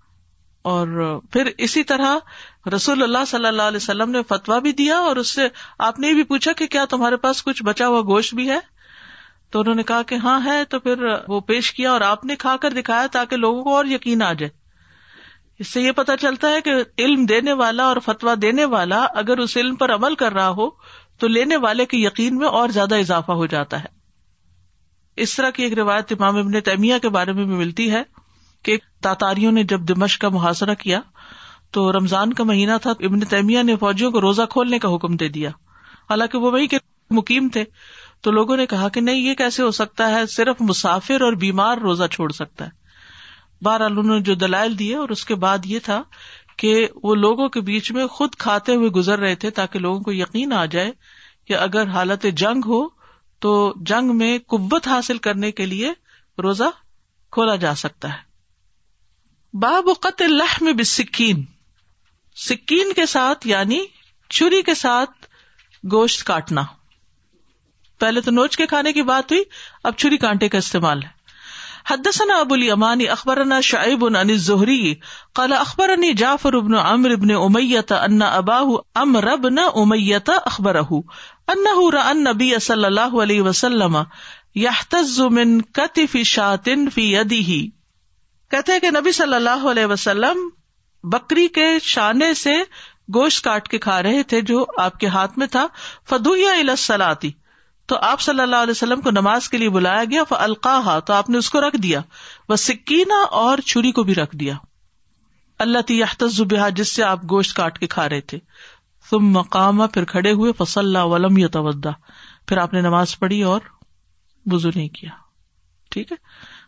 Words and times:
اور 0.71 0.88
پھر 1.33 1.48
اسی 1.66 1.83
طرح 1.85 2.68
رسول 2.75 3.03
اللہ 3.03 3.25
صلی 3.27 3.46
اللہ 3.46 3.62
علیہ 3.70 3.77
وسلم 3.83 4.11
نے 4.11 4.22
فتوا 4.29 4.59
بھی 4.66 4.72
دیا 4.81 4.98
اور 5.07 5.16
اس 5.22 5.31
سے 5.35 5.46
آپ 5.87 5.98
نے 5.98 6.09
یہ 6.09 6.14
بھی 6.14 6.22
پوچھا 6.25 6.53
کہ 6.59 6.66
کیا 6.75 6.85
تمہارے 6.90 7.16
پاس 7.25 7.42
کچھ 7.44 7.62
بچا 7.66 7.87
ہوا 7.88 8.01
گوشت 8.07 8.35
بھی 8.35 8.48
ہے 8.51 8.59
تو 9.53 9.61
انہوں 9.61 9.75
نے 9.75 9.83
کہا 9.83 10.03
کہ 10.09 10.14
ہاں 10.25 10.38
ہے 10.44 10.64
تو 10.70 10.79
پھر 10.81 11.05
وہ 11.29 11.40
پیش 11.48 11.72
کیا 11.79 11.90
اور 11.92 12.01
آپ 12.11 12.25
نے 12.25 12.37
کھا 12.44 12.57
کر 12.61 12.72
دکھایا 12.81 13.07
تاکہ 13.12 13.37
لوگوں 13.37 13.62
کو 13.64 13.75
اور 13.77 13.85
یقین 13.90 14.22
آ 14.22 14.33
جائے 14.42 14.51
اس 15.61 15.68
سے 15.72 15.81
یہ 15.81 15.92
پتا 15.96 16.16
چلتا 16.16 16.51
ہے 16.53 16.61
کہ 16.68 16.75
علم 17.05 17.25
دینے 17.27 17.53
والا 17.62 17.85
اور 17.87 17.96
فتوا 18.05 18.35
دینے 18.42 18.64
والا 18.77 19.05
اگر 19.22 19.38
اس 19.38 19.57
علم 19.57 19.75
پر 19.83 19.94
عمل 19.94 20.14
کر 20.22 20.33
رہا 20.35 20.48
ہو 20.61 20.68
تو 21.20 21.29
لینے 21.29 21.57
والے 21.66 21.87
کے 21.87 21.96
یقین 21.96 22.37
میں 22.38 22.48
اور 22.61 22.68
زیادہ 22.77 22.94
اضافہ 22.98 23.33
ہو 23.42 23.46
جاتا 23.57 23.81
ہے 23.83 24.01
اس 25.22 25.35
طرح 25.37 25.51
کی 25.57 25.62
ایک 25.62 25.72
روایت 25.79 26.12
امام 26.12 26.37
ابن 26.37 26.61
تیمیہ 26.70 26.98
کے 27.03 27.09
بارے 27.18 27.33
میں 27.33 27.44
بھی 27.44 27.55
ملتی 27.55 27.90
ہے 27.92 28.03
کہ 28.64 28.77
تاتاریوں 29.03 29.53
نے 29.53 29.62
جب 29.70 29.81
دمش 29.88 30.16
کا 30.18 30.29
محاصرہ 30.35 30.75
کیا 30.81 31.01
تو 31.77 31.90
رمضان 31.92 32.33
کا 32.40 32.44
مہینہ 32.44 32.72
تھا 32.83 32.90
ابن 33.09 33.20
تیمیہ 33.33 33.62
نے 33.68 33.77
فوجیوں 33.81 34.11
کو 34.12 34.20
روزہ 34.20 34.42
کھولنے 34.51 34.79
کا 34.79 34.94
حکم 34.94 35.16
دے 35.22 35.29
دیا 35.37 35.51
حالانکہ 36.11 36.38
وہ 36.38 36.51
وہی 36.53 36.66
کے 36.75 36.79
مقیم 37.16 37.48
تھے 37.55 37.64
تو 38.22 38.31
لوگوں 38.31 38.57
نے 38.57 38.66
کہا 38.66 38.88
کہ 38.96 39.01
نہیں 39.01 39.20
یہ 39.29 39.35
کیسے 39.35 39.62
ہو 39.62 39.70
سکتا 39.81 40.11
ہے 40.11 40.27
صرف 40.35 40.61
مسافر 40.68 41.20
اور 41.29 41.33
بیمار 41.44 41.79
روزہ 41.88 42.05
چھوڑ 42.12 42.31
سکتا 42.33 42.64
ہے 42.66 42.81
نے 44.03 44.20
جو 44.27 44.35
دلائل 44.35 44.79
دیے 44.79 44.94
اور 44.96 45.09
اس 45.14 45.25
کے 45.25 45.35
بعد 45.44 45.66
یہ 45.66 45.79
تھا 45.85 46.01
کہ 46.59 46.72
وہ 47.03 47.14
لوگوں 47.14 47.48
کے 47.57 47.61
بیچ 47.68 47.90
میں 47.92 48.07
خود 48.16 48.35
کھاتے 48.44 48.75
ہوئے 48.77 48.88
گزر 48.96 49.18
رہے 49.18 49.35
تھے 49.44 49.51
تاکہ 49.59 49.79
لوگوں 49.79 50.01
کو 50.09 50.12
یقین 50.12 50.53
آ 50.53 50.64
جائے 50.75 50.90
کہ 51.46 51.57
اگر 51.57 51.88
حالت 51.94 52.27
جنگ 52.42 52.64
ہو 52.66 52.83
تو 53.46 53.53
جنگ 53.90 54.16
میں 54.18 54.37
قوت 54.55 54.88
حاصل 54.88 55.18
کرنے 55.29 55.53
کے 55.61 55.66
لیے 55.66 55.92
روزہ 56.42 56.70
کھولا 57.33 57.57
جا 57.66 57.75
سکتا 57.85 58.09
ہے 58.12 58.31
باب 59.61 59.88
قط 60.03 60.23
اللہ 60.23 60.53
میں 60.65 60.85
سکین 60.91 61.43
سکین 62.45 62.93
کے 62.97 63.05
ساتھ 63.07 63.47
یعنی 63.47 63.79
چھری 64.37 64.61
کے 64.69 64.75
ساتھ 64.83 65.27
گوشت 65.93 66.23
کاٹنا 66.27 66.62
پہلے 68.01 68.21
تو 68.21 68.31
نوچ 68.31 68.57
کے 68.57 68.67
کھانے 68.67 68.93
کی 68.99 69.03
بات 69.11 69.33
ہوئی 69.33 69.43
اب 69.91 69.97
چھری 69.97 70.17
کانٹے 70.23 70.49
کا 70.55 70.59
استعمال 70.65 71.03
ہے 71.03 71.09
حدسنا 71.91 72.37
ابولی 72.45 72.71
امانی 72.77 73.09
اخبر 73.17 73.43
شاعب 73.69 74.05
انہری 74.05 74.95
قلعہ 75.41 75.59
اخبر 75.61 75.95
امربن 76.85 77.35
امیہ 77.41 77.79
اباہ 78.31 78.75
امرب 79.03 79.49
نہ 79.49 79.67
امت 79.83 80.31
اخبر 80.37 80.81
صلی 81.49 82.85
اللہ 82.85 83.21
علیہ 83.23 83.43
وسلم 83.51 83.99
یا 84.65 84.71
کہتے 88.53 88.79
کہ 88.81 88.88
نبی 89.01 89.12
صلی 89.17 89.35
اللہ 89.35 89.62
علیہ 89.71 89.87
وسلم 89.91 90.38
بکری 91.12 91.47
کے 91.59 91.67
شانے 91.83 92.33
سے 92.41 92.53
گوشت 93.15 93.43
کاٹ 93.45 93.69
کے 93.69 93.79
کھا 93.85 94.03
رہے 94.03 94.23
تھے 94.33 94.41
جو 94.51 94.65
آپ 94.83 94.99
کے 95.01 95.07
ہاتھ 95.15 95.38
میں 95.38 95.47
تھا 95.55 95.67
فدویا 96.09 96.53
فدویہ 96.79 97.31
تو 97.88 97.97
آپ 98.09 98.21
صلی 98.21 98.41
اللہ 98.43 98.62
علیہ 98.67 98.71
وسلم 98.77 99.01
کو 99.07 99.11
نماز 99.11 99.49
کے 99.55 99.59
لیے 99.59 99.69
بلایا 99.79 100.05
گیا 100.11 100.23
القاحا 100.49 100.99
تو 101.09 101.12
آپ 101.12 101.31
نے 101.31 101.38
اس 101.38 101.49
کو 101.51 101.61
رکھ 101.67 101.77
دیا 101.83 102.01
وہ 102.49 102.57
سکینا 102.67 103.21
اور 103.45 103.59
چھری 103.73 103.93
کو 103.99 104.03
بھی 104.11 104.15
رکھ 104.21 104.37
دیا 104.43 104.55
اللہ 105.67 105.87
تحت 105.88 106.23
جس 106.77 106.95
سے 106.95 107.03
آپ 107.05 107.25
گوشت 107.31 107.57
کاٹ 107.57 107.79
کے 107.79 107.87
کھا 107.97 108.09
رہے 108.09 108.21
تھے 108.33 108.38
تم 109.11 109.31
مقام 109.38 109.87
پھر 109.95 110.05
کھڑے 110.12 110.31
ہوئے 110.43 110.53
فصل 110.62 110.97
آپ 112.61 112.73
نے 112.75 112.81
نماز 112.91 113.19
پڑھی 113.19 113.43
اور 113.55 113.61
بزو 114.53 114.69
نہیں 114.75 114.88
کیا 115.01 115.11
ٹھیک 115.91 116.12
ہے 116.12 116.17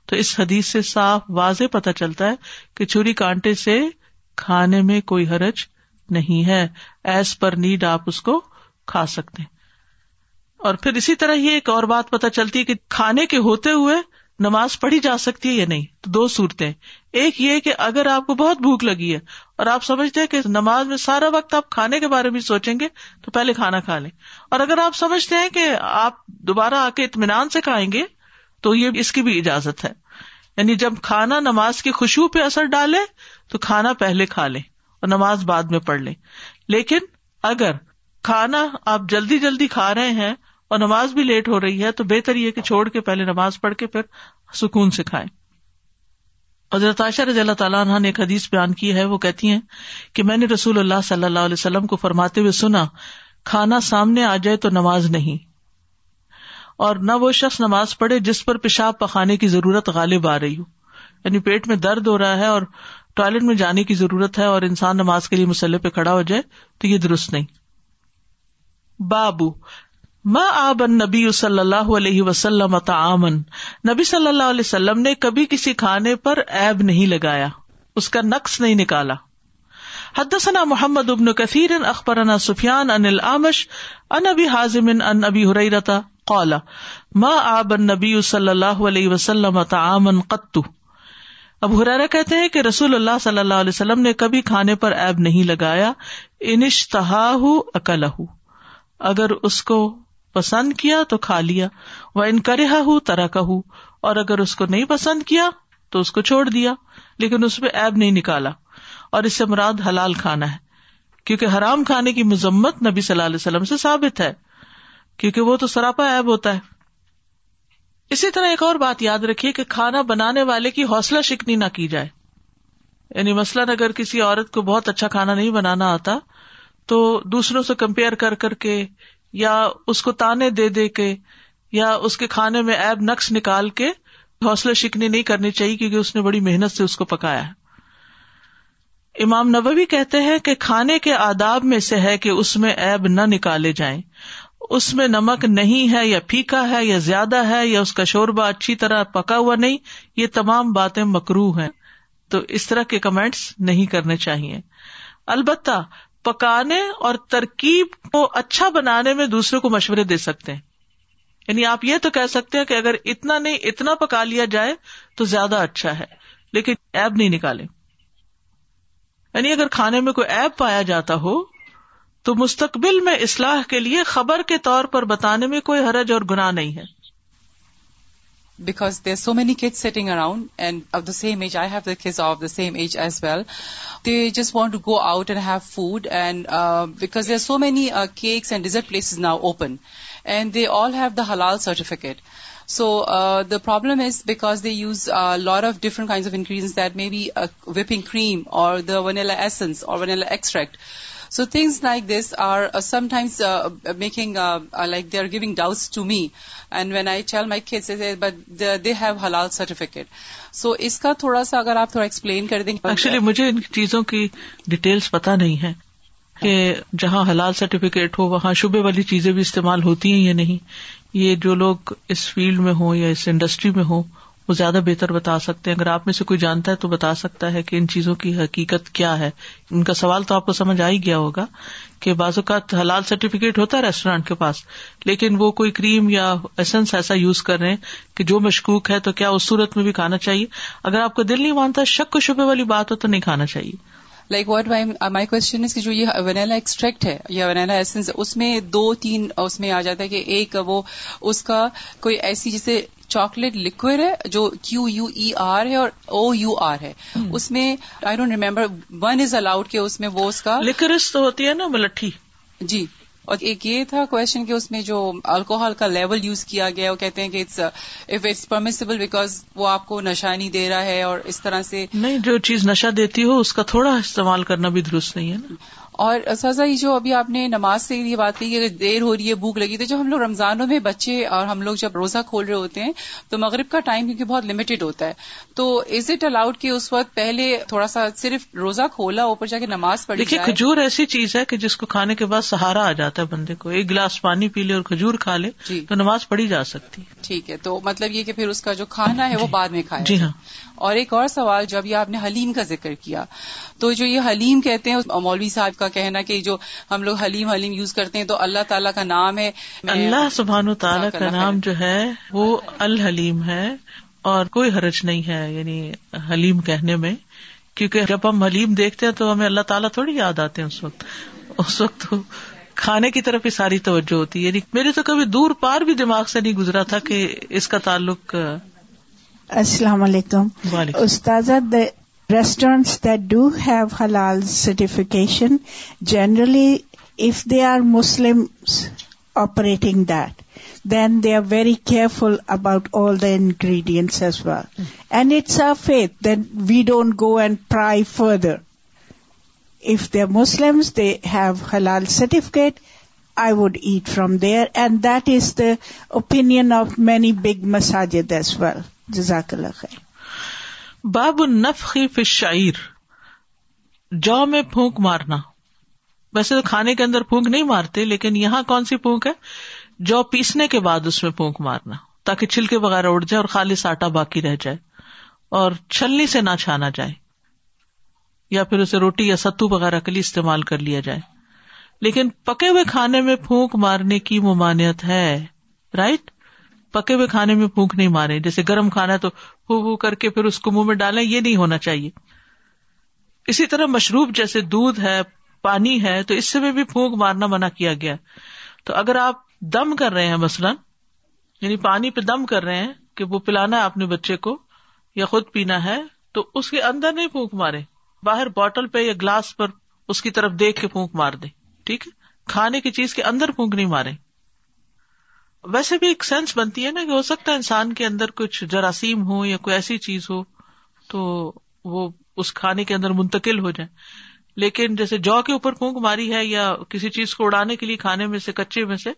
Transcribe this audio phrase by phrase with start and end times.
[0.08, 2.34] تو اس حدیث سے صاف واضح پتہ چلتا ہے
[2.76, 3.80] کہ چھری کانٹے سے
[4.44, 5.64] کھانے میں کوئی حرج
[6.16, 6.66] نہیں ہے
[7.12, 8.40] ایز پر نیڈ آپ اس کو
[8.92, 9.52] کھا سکتے ہیں
[10.68, 13.70] اور پھر اسی طرح یہ ایک اور بات پتہ چلتی ہے کہ کھانے کے ہوتے
[13.70, 13.94] ہوئے
[14.44, 16.70] نماز پڑھی جا سکتی ہے یا نہیں تو دو صورتیں
[17.22, 19.18] ایک یہ کہ اگر آپ کو بہت بھوک لگی ہے
[19.62, 22.74] اور آپ سمجھتے ہیں کہ نماز میں سارا وقت آپ کھانے کے بارے میں سوچیں
[22.80, 22.88] گے
[23.24, 24.10] تو پہلے کھانا کھا لیں
[24.50, 28.02] اور اگر آپ سمجھتے ہیں کہ آپ دوبارہ آ کے اطمینان سے کھائیں گے
[28.64, 29.90] تو یہ اس کی بھی اجازت ہے
[30.56, 32.98] یعنی جب کھانا نماز کی خوشبو پہ اثر ڈالے
[33.54, 34.62] تو کھانا پہلے کھا لیں
[35.00, 36.14] اور نماز بعد میں پڑھ لیں
[36.76, 37.08] لیکن
[37.50, 37.72] اگر
[38.30, 40.32] کھانا آپ جلدی جلدی کھا رہے ہیں
[40.74, 43.60] اور نماز بھی لیٹ ہو رہی ہے تو بہتر یہ کہ چھوڑ کے پہلے نماز
[43.60, 44.08] پڑھ کے پھر
[44.62, 45.26] سکون سے کھائیں
[46.76, 49.60] حضرت عائشہ رضی اللہ تعالیٰ عنہ نے ایک حدیث بیان کی ہے وہ کہتی ہیں
[50.14, 52.84] کہ میں نے رسول اللہ صلی اللہ علیہ وسلم کو فرماتے ہوئے سنا
[53.52, 55.52] کھانا سامنے آ جائے تو نماز نہیں
[56.84, 60.56] اور نہ وہ شخص نماز پڑھے جس پر پیشاب پخانے کی ضرورت غالب آ رہی
[60.58, 60.62] ہو
[61.24, 62.62] یعنی پیٹ میں درد ہو رہا ہے اور
[63.16, 66.22] ٹوائلٹ میں جانے کی ضرورت ہے اور انسان نماز کے لیے مسلح پہ کھڑا ہو
[66.30, 66.42] جائے
[66.80, 67.44] تو یہ درست نہیں
[69.12, 69.52] بابو
[70.34, 72.76] ماں آبن نبی صلی اللہ علیہ وسلم
[73.88, 77.48] نبی صلی اللہ علیہ وسلم نے کبھی کسی کھانے پر ایب نہیں لگایا
[78.02, 79.14] اس کا نقص نہیں نکالا
[80.16, 83.60] حدثنا محمد ابن کثیر اخبرنا سفیان ان الامش
[84.18, 85.96] ان ابی حازم ان ابی حریرتا
[86.32, 86.52] قال
[87.22, 90.60] ما آب النبی صلی اللہ علیہ وسلم طعاما قطو
[91.68, 94.92] اب ہرارا کہتے ہیں کہ رسول اللہ صلی اللہ علیہ وسلم نے کبھی کھانے پر
[95.06, 95.92] ایب نہیں لگایا
[96.54, 97.24] انشتہا
[97.80, 98.04] اکل
[99.12, 99.78] اگر اس کو
[100.38, 101.68] پسند کیا تو کھا لیا
[102.14, 103.60] وہ ان انکرا ہوں ترا کہ
[104.08, 105.48] اور اگر اس کو نہیں پسند کیا
[105.94, 106.72] تو اس کو چھوڑ دیا
[107.22, 108.50] لیکن اس پہ ایب نہیں نکالا
[109.16, 110.56] اور اس سے مراد حلال کھانا ہے
[111.28, 114.32] کیونکہ حرام کھانے کی مذمت نبی صلی اللہ علیہ وسلم سے ثابت ہے
[115.18, 116.60] کیونکہ وہ تو سراپا ایب ہوتا ہے
[118.16, 121.68] اسی طرح ایک اور بات یاد رکھیے کہ کھانا بنانے والے کی حوصلہ شکنی نہ
[121.78, 122.08] کی جائے
[123.14, 126.18] یعنی مثلاً اگر کسی عورت کو بہت اچھا کھانا نہیں بنانا آتا
[126.92, 127.00] تو
[127.36, 128.84] دوسروں سے کمپیئر کر کر کے
[129.44, 129.54] یا
[129.92, 131.14] اس کو تانے دے دے کے
[131.80, 133.88] یا اس کے کھانے میں ایب نقص نکال کے
[134.44, 139.22] حوصلہ شکنی نہیں کرنی چاہیے کیونکہ اس نے بڑی محنت سے اس کو پکایا ہے
[139.24, 143.06] امام نبوی کہتے ہیں کہ کہ کھانے کے آداب میں میں سے ہے اس ایب
[143.18, 144.00] نہ نکالے جائیں
[144.76, 148.48] اس میں نمک نہیں ہے یا پھیکا ہے یا زیادہ ہے یا اس کا شوربا
[148.48, 149.76] اچھی طرح پکا ہوا نہیں
[150.20, 151.68] یہ تمام باتیں مکرو ہیں
[152.32, 154.60] تو اس طرح کے کمینٹس نہیں کرنے چاہیے
[155.36, 155.80] البتہ
[156.28, 160.60] پکانے اور ترکیب کو اچھا بنانے میں دوسروں کو مشورے دے سکتے ہیں
[161.48, 164.74] یعنی آپ یہ تو کہہ سکتے ہیں کہ اگر اتنا نہیں اتنا پکا لیا جائے
[165.16, 166.04] تو زیادہ اچھا ہے
[166.52, 167.62] لیکن ایب نہیں نکالے
[169.34, 171.34] یعنی اگر کھانے میں کوئی ایب پایا جاتا ہو
[172.26, 176.22] تو مستقبل میں اسلح کے لیے خبر کے طور پر بتانے میں کوئی حرج اور
[176.30, 176.84] گنا نہیں ہے
[178.62, 181.56] because there's so many kids sitting around and of the same age.
[181.56, 183.44] I have the kids of the same age as well.
[184.04, 187.90] They just want to go out and have food, and uh, because there's so many
[187.90, 189.78] uh, cakes and dessert places now open,
[190.24, 192.18] and they all have the halal certificate.
[192.66, 196.76] So uh, the problem is because they use a lot of different kinds of ingredients
[196.76, 197.30] that may be
[197.66, 200.78] whipping cream or the vanilla essence or vanilla extract.
[201.36, 203.40] So things like this are sometimes
[203.98, 204.36] making
[204.88, 206.04] like they are giving doubts to
[208.84, 210.06] they have halal certificate
[210.60, 214.02] so اس کا تھوڑا سا اگر آپ تھوڑا explain کر دیں actually مجھے ان چیزوں
[214.12, 214.26] کی
[214.74, 215.72] ڈیٹیلس پتا نہیں ہے
[216.40, 216.54] کہ
[217.04, 220.64] جہاں حلال سرٹیفکیٹ ہو وہاں شبے والی چیزیں بھی استعمال ہوتی ہیں یا نہیں
[221.22, 224.02] یہ جو لوگ اس فیلڈ میں ہوں یا اس انڈسٹری میں ہوں
[224.48, 227.14] وہ زیادہ بہتر بتا سکتے ہیں اگر آپ میں سے کوئی جانتا ہے تو بتا
[227.16, 229.30] سکتا ہے کہ ان چیزوں کی حقیقت کیا ہے
[229.70, 231.44] ان کا سوال تو آپ کو سمجھ آ ہی گیا ہوگا
[232.04, 234.62] کہ بعض اوقات حلال سرٹیفکیٹ ہوتا ہے ریسٹورینٹ کے پاس
[235.06, 237.76] لیکن وہ کوئی کریم یا ایسنس ایسا یوز کر رہے ہیں
[238.16, 240.46] کہ جو مشکوک ہے تو کیا اس صورت میں بھی کھانا چاہیے
[240.92, 243.46] اگر آپ کو دل نہیں مانتا شک و شبے والی بات ہو تو نہیں کھانا
[243.56, 243.92] چاہیے
[244.30, 244.68] لائک واٹ
[245.12, 249.58] مائی کہ جو یہ ونیلا ایکسٹریکٹ ہے یا ونیلا ایسنس اس میں دو تین اس
[249.60, 250.80] میں آ جاتا ہے کہ ایک وہ
[251.30, 251.66] اس کا
[252.06, 252.80] کوئی ایسی جسے
[253.14, 256.92] چاکلیٹ لکوڈ ہے جو کیو یو ای آر ہے اور او یو آر ہے
[257.38, 257.66] اس میں
[258.10, 258.66] I don't remember
[259.04, 262.10] one is allowed اس میں وہ اس کا لکرس تو ہوتی ہے نا ملٹھی
[262.72, 262.84] جی
[263.32, 264.96] اور ایک یہ تھا کوشچن کہ اس میں جو
[265.34, 267.60] الکوہل کا لیول یوز کیا گیا وہ کہتے ہیں کہ it's
[268.16, 271.62] if it's permissible because وہ آپ کو نشا نہیں دے رہا ہے اور اس طرح
[271.70, 275.30] سے نہیں جو چیز نشا دیتی ہو اس کا تھوڑا استعمال کرنا بھی درست نہیں
[275.32, 275.54] ہے نا
[276.02, 279.14] اور اساتذہ یہ جو ابھی آپ نے نماز سے یہ بات کی کہ دیر ہو
[279.16, 281.94] رہی ہے بھوک لگی تھی جب ہم لوگ رمضانوں میں بچے اور ہم لوگ جب
[281.96, 282.92] روزہ کھول رہے ہوتے ہیں
[283.30, 285.12] تو مغرب کا ٹائم کیونکہ بہت لمیٹڈ ہوتا ہے
[285.58, 285.64] تو
[285.96, 289.66] از اٹ الاؤڈ کہ اس وقت پہلے تھوڑا سا صرف روزہ کھولا اوپر جا کے
[289.66, 293.22] نماز دیکھیے کھجور ایسی چیز ہے کہ جس کو کھانے کے بعد سہارا آ جاتا
[293.22, 296.28] ہے بندے کو ایک گلاس پانی پی لے اور کھجور کھا لے جی تو نماز
[296.28, 299.36] پڑھی جا سکتی ٹھیک ہے تو مطلب یہ کہ پھر اس کا جو کھانا ہے
[299.36, 300.30] وہ جی۔ بعد میں کھائے جی ہاں
[300.86, 303.24] اور ایک اور سوال جب یہ آپ نے حلیم کا ذکر کیا
[303.80, 304.96] تو جو یہ حلیم کہتے ہیں
[305.28, 306.56] مولوی صاحب کا کہنا کہ جو
[306.90, 309.50] ہم لوگ حلیم حلیم یوز کرتے ہیں تو اللہ تعالیٰ کا نام ہے
[309.94, 311.98] اللہ سبحان و تعالیٰ کا نام جو ہے
[312.40, 312.46] وہ
[312.88, 313.64] الحلیم ہے
[314.32, 315.76] اور کوئی حرج نہیں ہے یعنی
[316.28, 317.12] حلیم کہنے میں
[317.78, 320.82] کیونکہ جب ہم حلیم دیکھتے ہیں تو ہمیں اللہ تعالیٰ تھوڑی یاد آتے ہیں اس
[320.84, 321.04] وقت
[321.66, 322.16] اس وقت تو
[322.82, 325.94] کھانے کی طرف ہی ساری توجہ ہوتی ہے یعنی میرے تو کبھی دور پار بھی
[326.02, 327.18] دماغ سے نہیں گزرا تھا کہ
[327.60, 328.34] اس کا تعلق
[329.64, 330.48] السلام علیکم
[331.00, 331.50] استاذ
[332.32, 334.40] restaurant that do have halal
[336.14, 336.66] generally
[337.28, 338.44] if they are Muslim
[339.46, 340.42] operating that
[340.90, 341.72] then they are very
[342.14, 344.22] careful about all the ingredient
[345.10, 348.56] it's a faith then we don't go and try further
[349.94, 352.80] if they are Muslim they have halal certificate
[353.44, 355.72] I would eat from there and that is the
[356.18, 358.80] opinion of many big مساجد as well
[359.14, 359.98] جزاک اللہ خیر
[361.14, 362.78] باب نفی fire
[364.26, 365.36] جو میں پھونک مارنا
[366.36, 369.32] ویسے تو کھانے کے اندر پھونک نہیں مارتے لیکن یہاں کون سی پھونک ہے
[370.08, 371.94] جو پیسنے کے بعد اس میں پونک مارنا
[372.26, 374.76] تاکہ چھلکے وغیرہ اڑ جائے اور خالص آٹا باقی رہ جائے
[375.58, 377.12] اور چھلنی سے نہ چھانا جائے
[378.50, 381.20] یا پھر اسے روٹی یا ستو وغیرہ کے لیے استعمال کر لیا جائے
[382.02, 385.22] لیکن پکے ہوئے کھانے میں پھونک مارنے کی ممانعت ہے
[385.96, 386.30] رائٹ
[386.92, 390.14] پکے ہوئے کھانے میں پھونک نہیں مارے جیسے گرم کھانا ہے تو پھو پھو کر
[390.24, 392.10] کے پھر اس کو منہ میں ڈالیں یہ نہیں ہونا چاہیے
[393.52, 395.20] اسی طرح مشروب جیسے دودھ ہے
[395.62, 398.14] پانی ہے تو اس سے بھی پھونک مارنا منع کیا گیا
[398.84, 400.74] تو اگر آپ دم کر رہے ہیں مثلاً
[401.60, 404.56] یعنی پانی پہ دم کر رہے ہیں کہ وہ پلانا ہے اپنے بچے کو
[405.16, 405.96] یا خود پینا ہے
[406.34, 407.80] تو اس کے اندر نہیں پھونک مارے
[408.26, 409.68] باہر بوٹل پہ یا گلاس پر
[410.12, 411.46] اس کی طرف دیکھ کے پھونک مار دے
[411.86, 412.12] ٹھیک ہے
[412.52, 414.10] کھانے کی چیز کے اندر پھونک نہیں مارے
[415.74, 418.62] ویسے بھی ایک سینس بنتی ہے نا کہ ہو سکتا ہے انسان کے اندر کچھ
[418.70, 420.42] جراثیم ہو یا کوئی ایسی چیز ہو
[421.10, 421.22] تو
[421.94, 422.08] وہ
[422.42, 423.88] اس کھانے کے اندر منتقل ہو جائے
[424.62, 427.96] لیکن جیسے جو کے اوپر پونک ماری ہے یا کسی چیز کو اڑانے کے لیے
[428.04, 429.10] کھانے میں سے کچے میں سے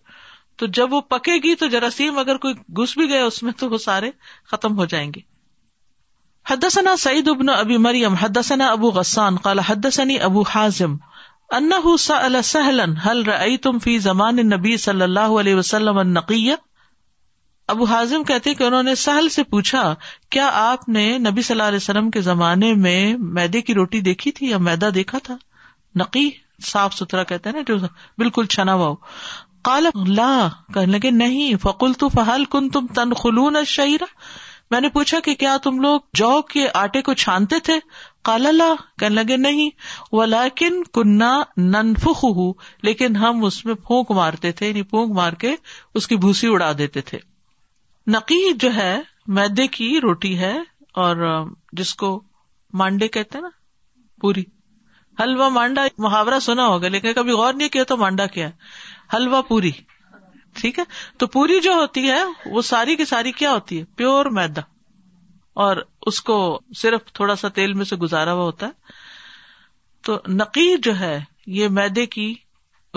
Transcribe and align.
تو 0.59 0.67
جب 0.77 0.93
وہ 0.93 1.01
پکے 1.13 1.37
گی 1.45 1.55
تو 1.63 1.67
جراثیم 1.73 2.19
اگر 2.19 2.37
کوئی 2.45 2.55
گھس 2.83 2.97
بھی 2.99 3.09
گئے 3.09 3.21
اس 3.21 3.43
میں 3.43 3.53
تو 3.63 3.69
وہ 3.71 3.79
سارے 3.85 4.11
ختم 4.53 4.79
ہو 4.79 4.85
جائیں 4.93 5.11
گے 5.15 5.21
حدثنا 6.51 6.97
سعید 7.05 7.29
ابن 7.29 7.49
ابی 7.57 7.77
مریم 7.87 8.15
حدثنا 8.23 8.69
ابو 8.77 8.91
غسان 8.99 9.37
قال 9.47 9.61
حدثني 9.71 10.17
ابو 10.29 10.43
حازم 10.53 10.93
انه 11.57 11.95
سأل 12.05 12.37
سهلا 12.51 12.87
هل 13.09 13.21
رأيتم 13.29 13.79
في 13.87 13.95
زمان 14.05 14.41
النبي 14.45 14.77
صلی 14.85 15.03
اللہ 15.09 15.35
علیہ 15.43 15.59
وسلم 15.61 15.99
النقیہ 16.05 16.57
ابو 17.75 17.87
حازم 17.91 18.25
کہتے 18.31 18.55
کہ 18.61 18.65
انہوں 18.69 18.89
نے 18.91 18.95
سہل 19.05 19.29
سے 19.37 19.43
پوچھا 19.53 19.83
کیا 20.37 20.49
آپ 20.63 20.89
نے 20.97 21.05
نبی 21.29 21.43
صلی 21.49 21.55
اللہ 21.57 21.71
علیہ 21.73 21.83
وسلم 21.83 22.11
کے 22.17 22.21
زمانے 22.31 22.73
میں 22.87 22.99
میدے 23.39 23.63
کی 23.69 23.75
روٹی 23.81 24.01
دیکھی 24.09 24.33
تھی 24.41 24.51
یا 24.51 24.59
میدا 24.71 24.91
دیکھا 25.01 25.19
تھا 25.29 25.37
نقی 26.05 26.29
صاف 26.71 26.95
ستھرا 27.03 27.25
کہتے 27.33 27.49
ہیں 27.51 27.57
نا 27.57 27.69
جو 27.73 27.79
بالکل 28.25 28.47
چھنا 28.57 28.75
ہوا 28.83 28.93
کالا 29.67 30.81
لگے 30.97 31.11
نہیں 31.11 31.57
فکول 31.63 31.93
تو 32.03 32.09
فہل 32.17 32.45
کن 32.51 32.69
تم 32.75 32.87
تنخلون 32.99 33.57
شہرا 33.67 34.05
میں 34.71 34.81
نے 34.81 34.89
پوچھا 34.97 35.19
کہ 35.25 35.35
کیا 35.41 35.57
تم 35.63 35.81
لوگ 35.81 36.01
جو 36.21 36.29
کے 36.53 36.67
آٹے 36.83 37.03
کو 37.09 37.15
چھانتے 37.23 37.59
تھے 37.69 37.79
کالا 38.29 38.51
لا 38.51 38.69
کہنے 39.01 39.15
لگے 39.15 39.37
نہیں 39.37 39.71
و 40.19 40.25
لائکن 40.25 40.83
کنہ 40.99 41.33
ننفک 41.73 42.25
لیکن 42.89 43.17
ہم 43.25 43.45
اس 43.49 43.65
میں 43.67 43.75
پھونک 43.87 44.11
مارتے 44.21 44.53
تھے 44.61 44.69
یعنی 44.69 44.83
پونک 44.95 45.13
مار 45.21 45.33
کے 45.45 45.55
اس 46.01 46.07
کی 46.13 46.17
بھوسی 46.27 46.53
اڑا 46.53 46.71
دیتے 46.79 47.01
تھے 47.11 47.19
نقی 48.17 48.41
جو 48.65 48.75
ہے 48.75 48.93
میدے 49.41 49.67
کی 49.79 49.91
روٹی 50.03 50.39
ہے 50.39 50.57
اور 51.05 51.17
جس 51.79 51.95
کو 52.03 52.11
مانڈے 52.83 53.09
کہتے 53.19 53.41
نا 53.41 53.49
پوری 54.21 54.45
حلوا 55.23 55.49
مانڈا 55.59 55.87
محاورہ 56.07 56.39
سنا 56.51 56.67
ہوگا 56.73 56.89
لیکن 56.97 57.13
کبھی 57.21 57.33
غور 57.43 57.55
نہیں 57.61 57.69
کیا 57.77 57.85
تو 57.93 57.97
مانڈا 58.05 58.27
کیا 58.39 58.47
ہے 58.49 58.95
حلوا 59.15 59.41
پوری 59.49 59.71
ٹھیک 60.61 60.79
ہے 60.79 60.85
تو 61.19 61.27
پوری 61.37 61.61
جو 61.65 61.73
ہوتی 61.81 62.11
ہے 62.11 62.23
وہ 62.51 62.63
ساری 62.71 62.97
کی 62.97 63.05
ساری 63.05 63.33
کیا 63.41 63.53
ہوتی 63.53 63.79
ہے 63.79 63.85
پیور 63.97 64.27
میدا 64.39 64.61
اور 65.65 65.77
اس 66.11 66.21
کو 66.23 66.39
صرف 66.79 67.13
تھوڑا 67.19 67.35
سا 67.43 67.49
تیل 67.59 67.73
میں 67.81 67.85
سے 67.91 67.97
گزارا 68.03 68.33
ہوا 68.33 68.45
ہوتا 68.45 68.67
ہے 68.67 68.95
تو 70.07 70.19
نقیر 70.33 70.77
جو 70.83 70.99
ہے 70.99 71.19
یہ 71.61 71.69
میدے 71.79 72.07
کی 72.17 72.33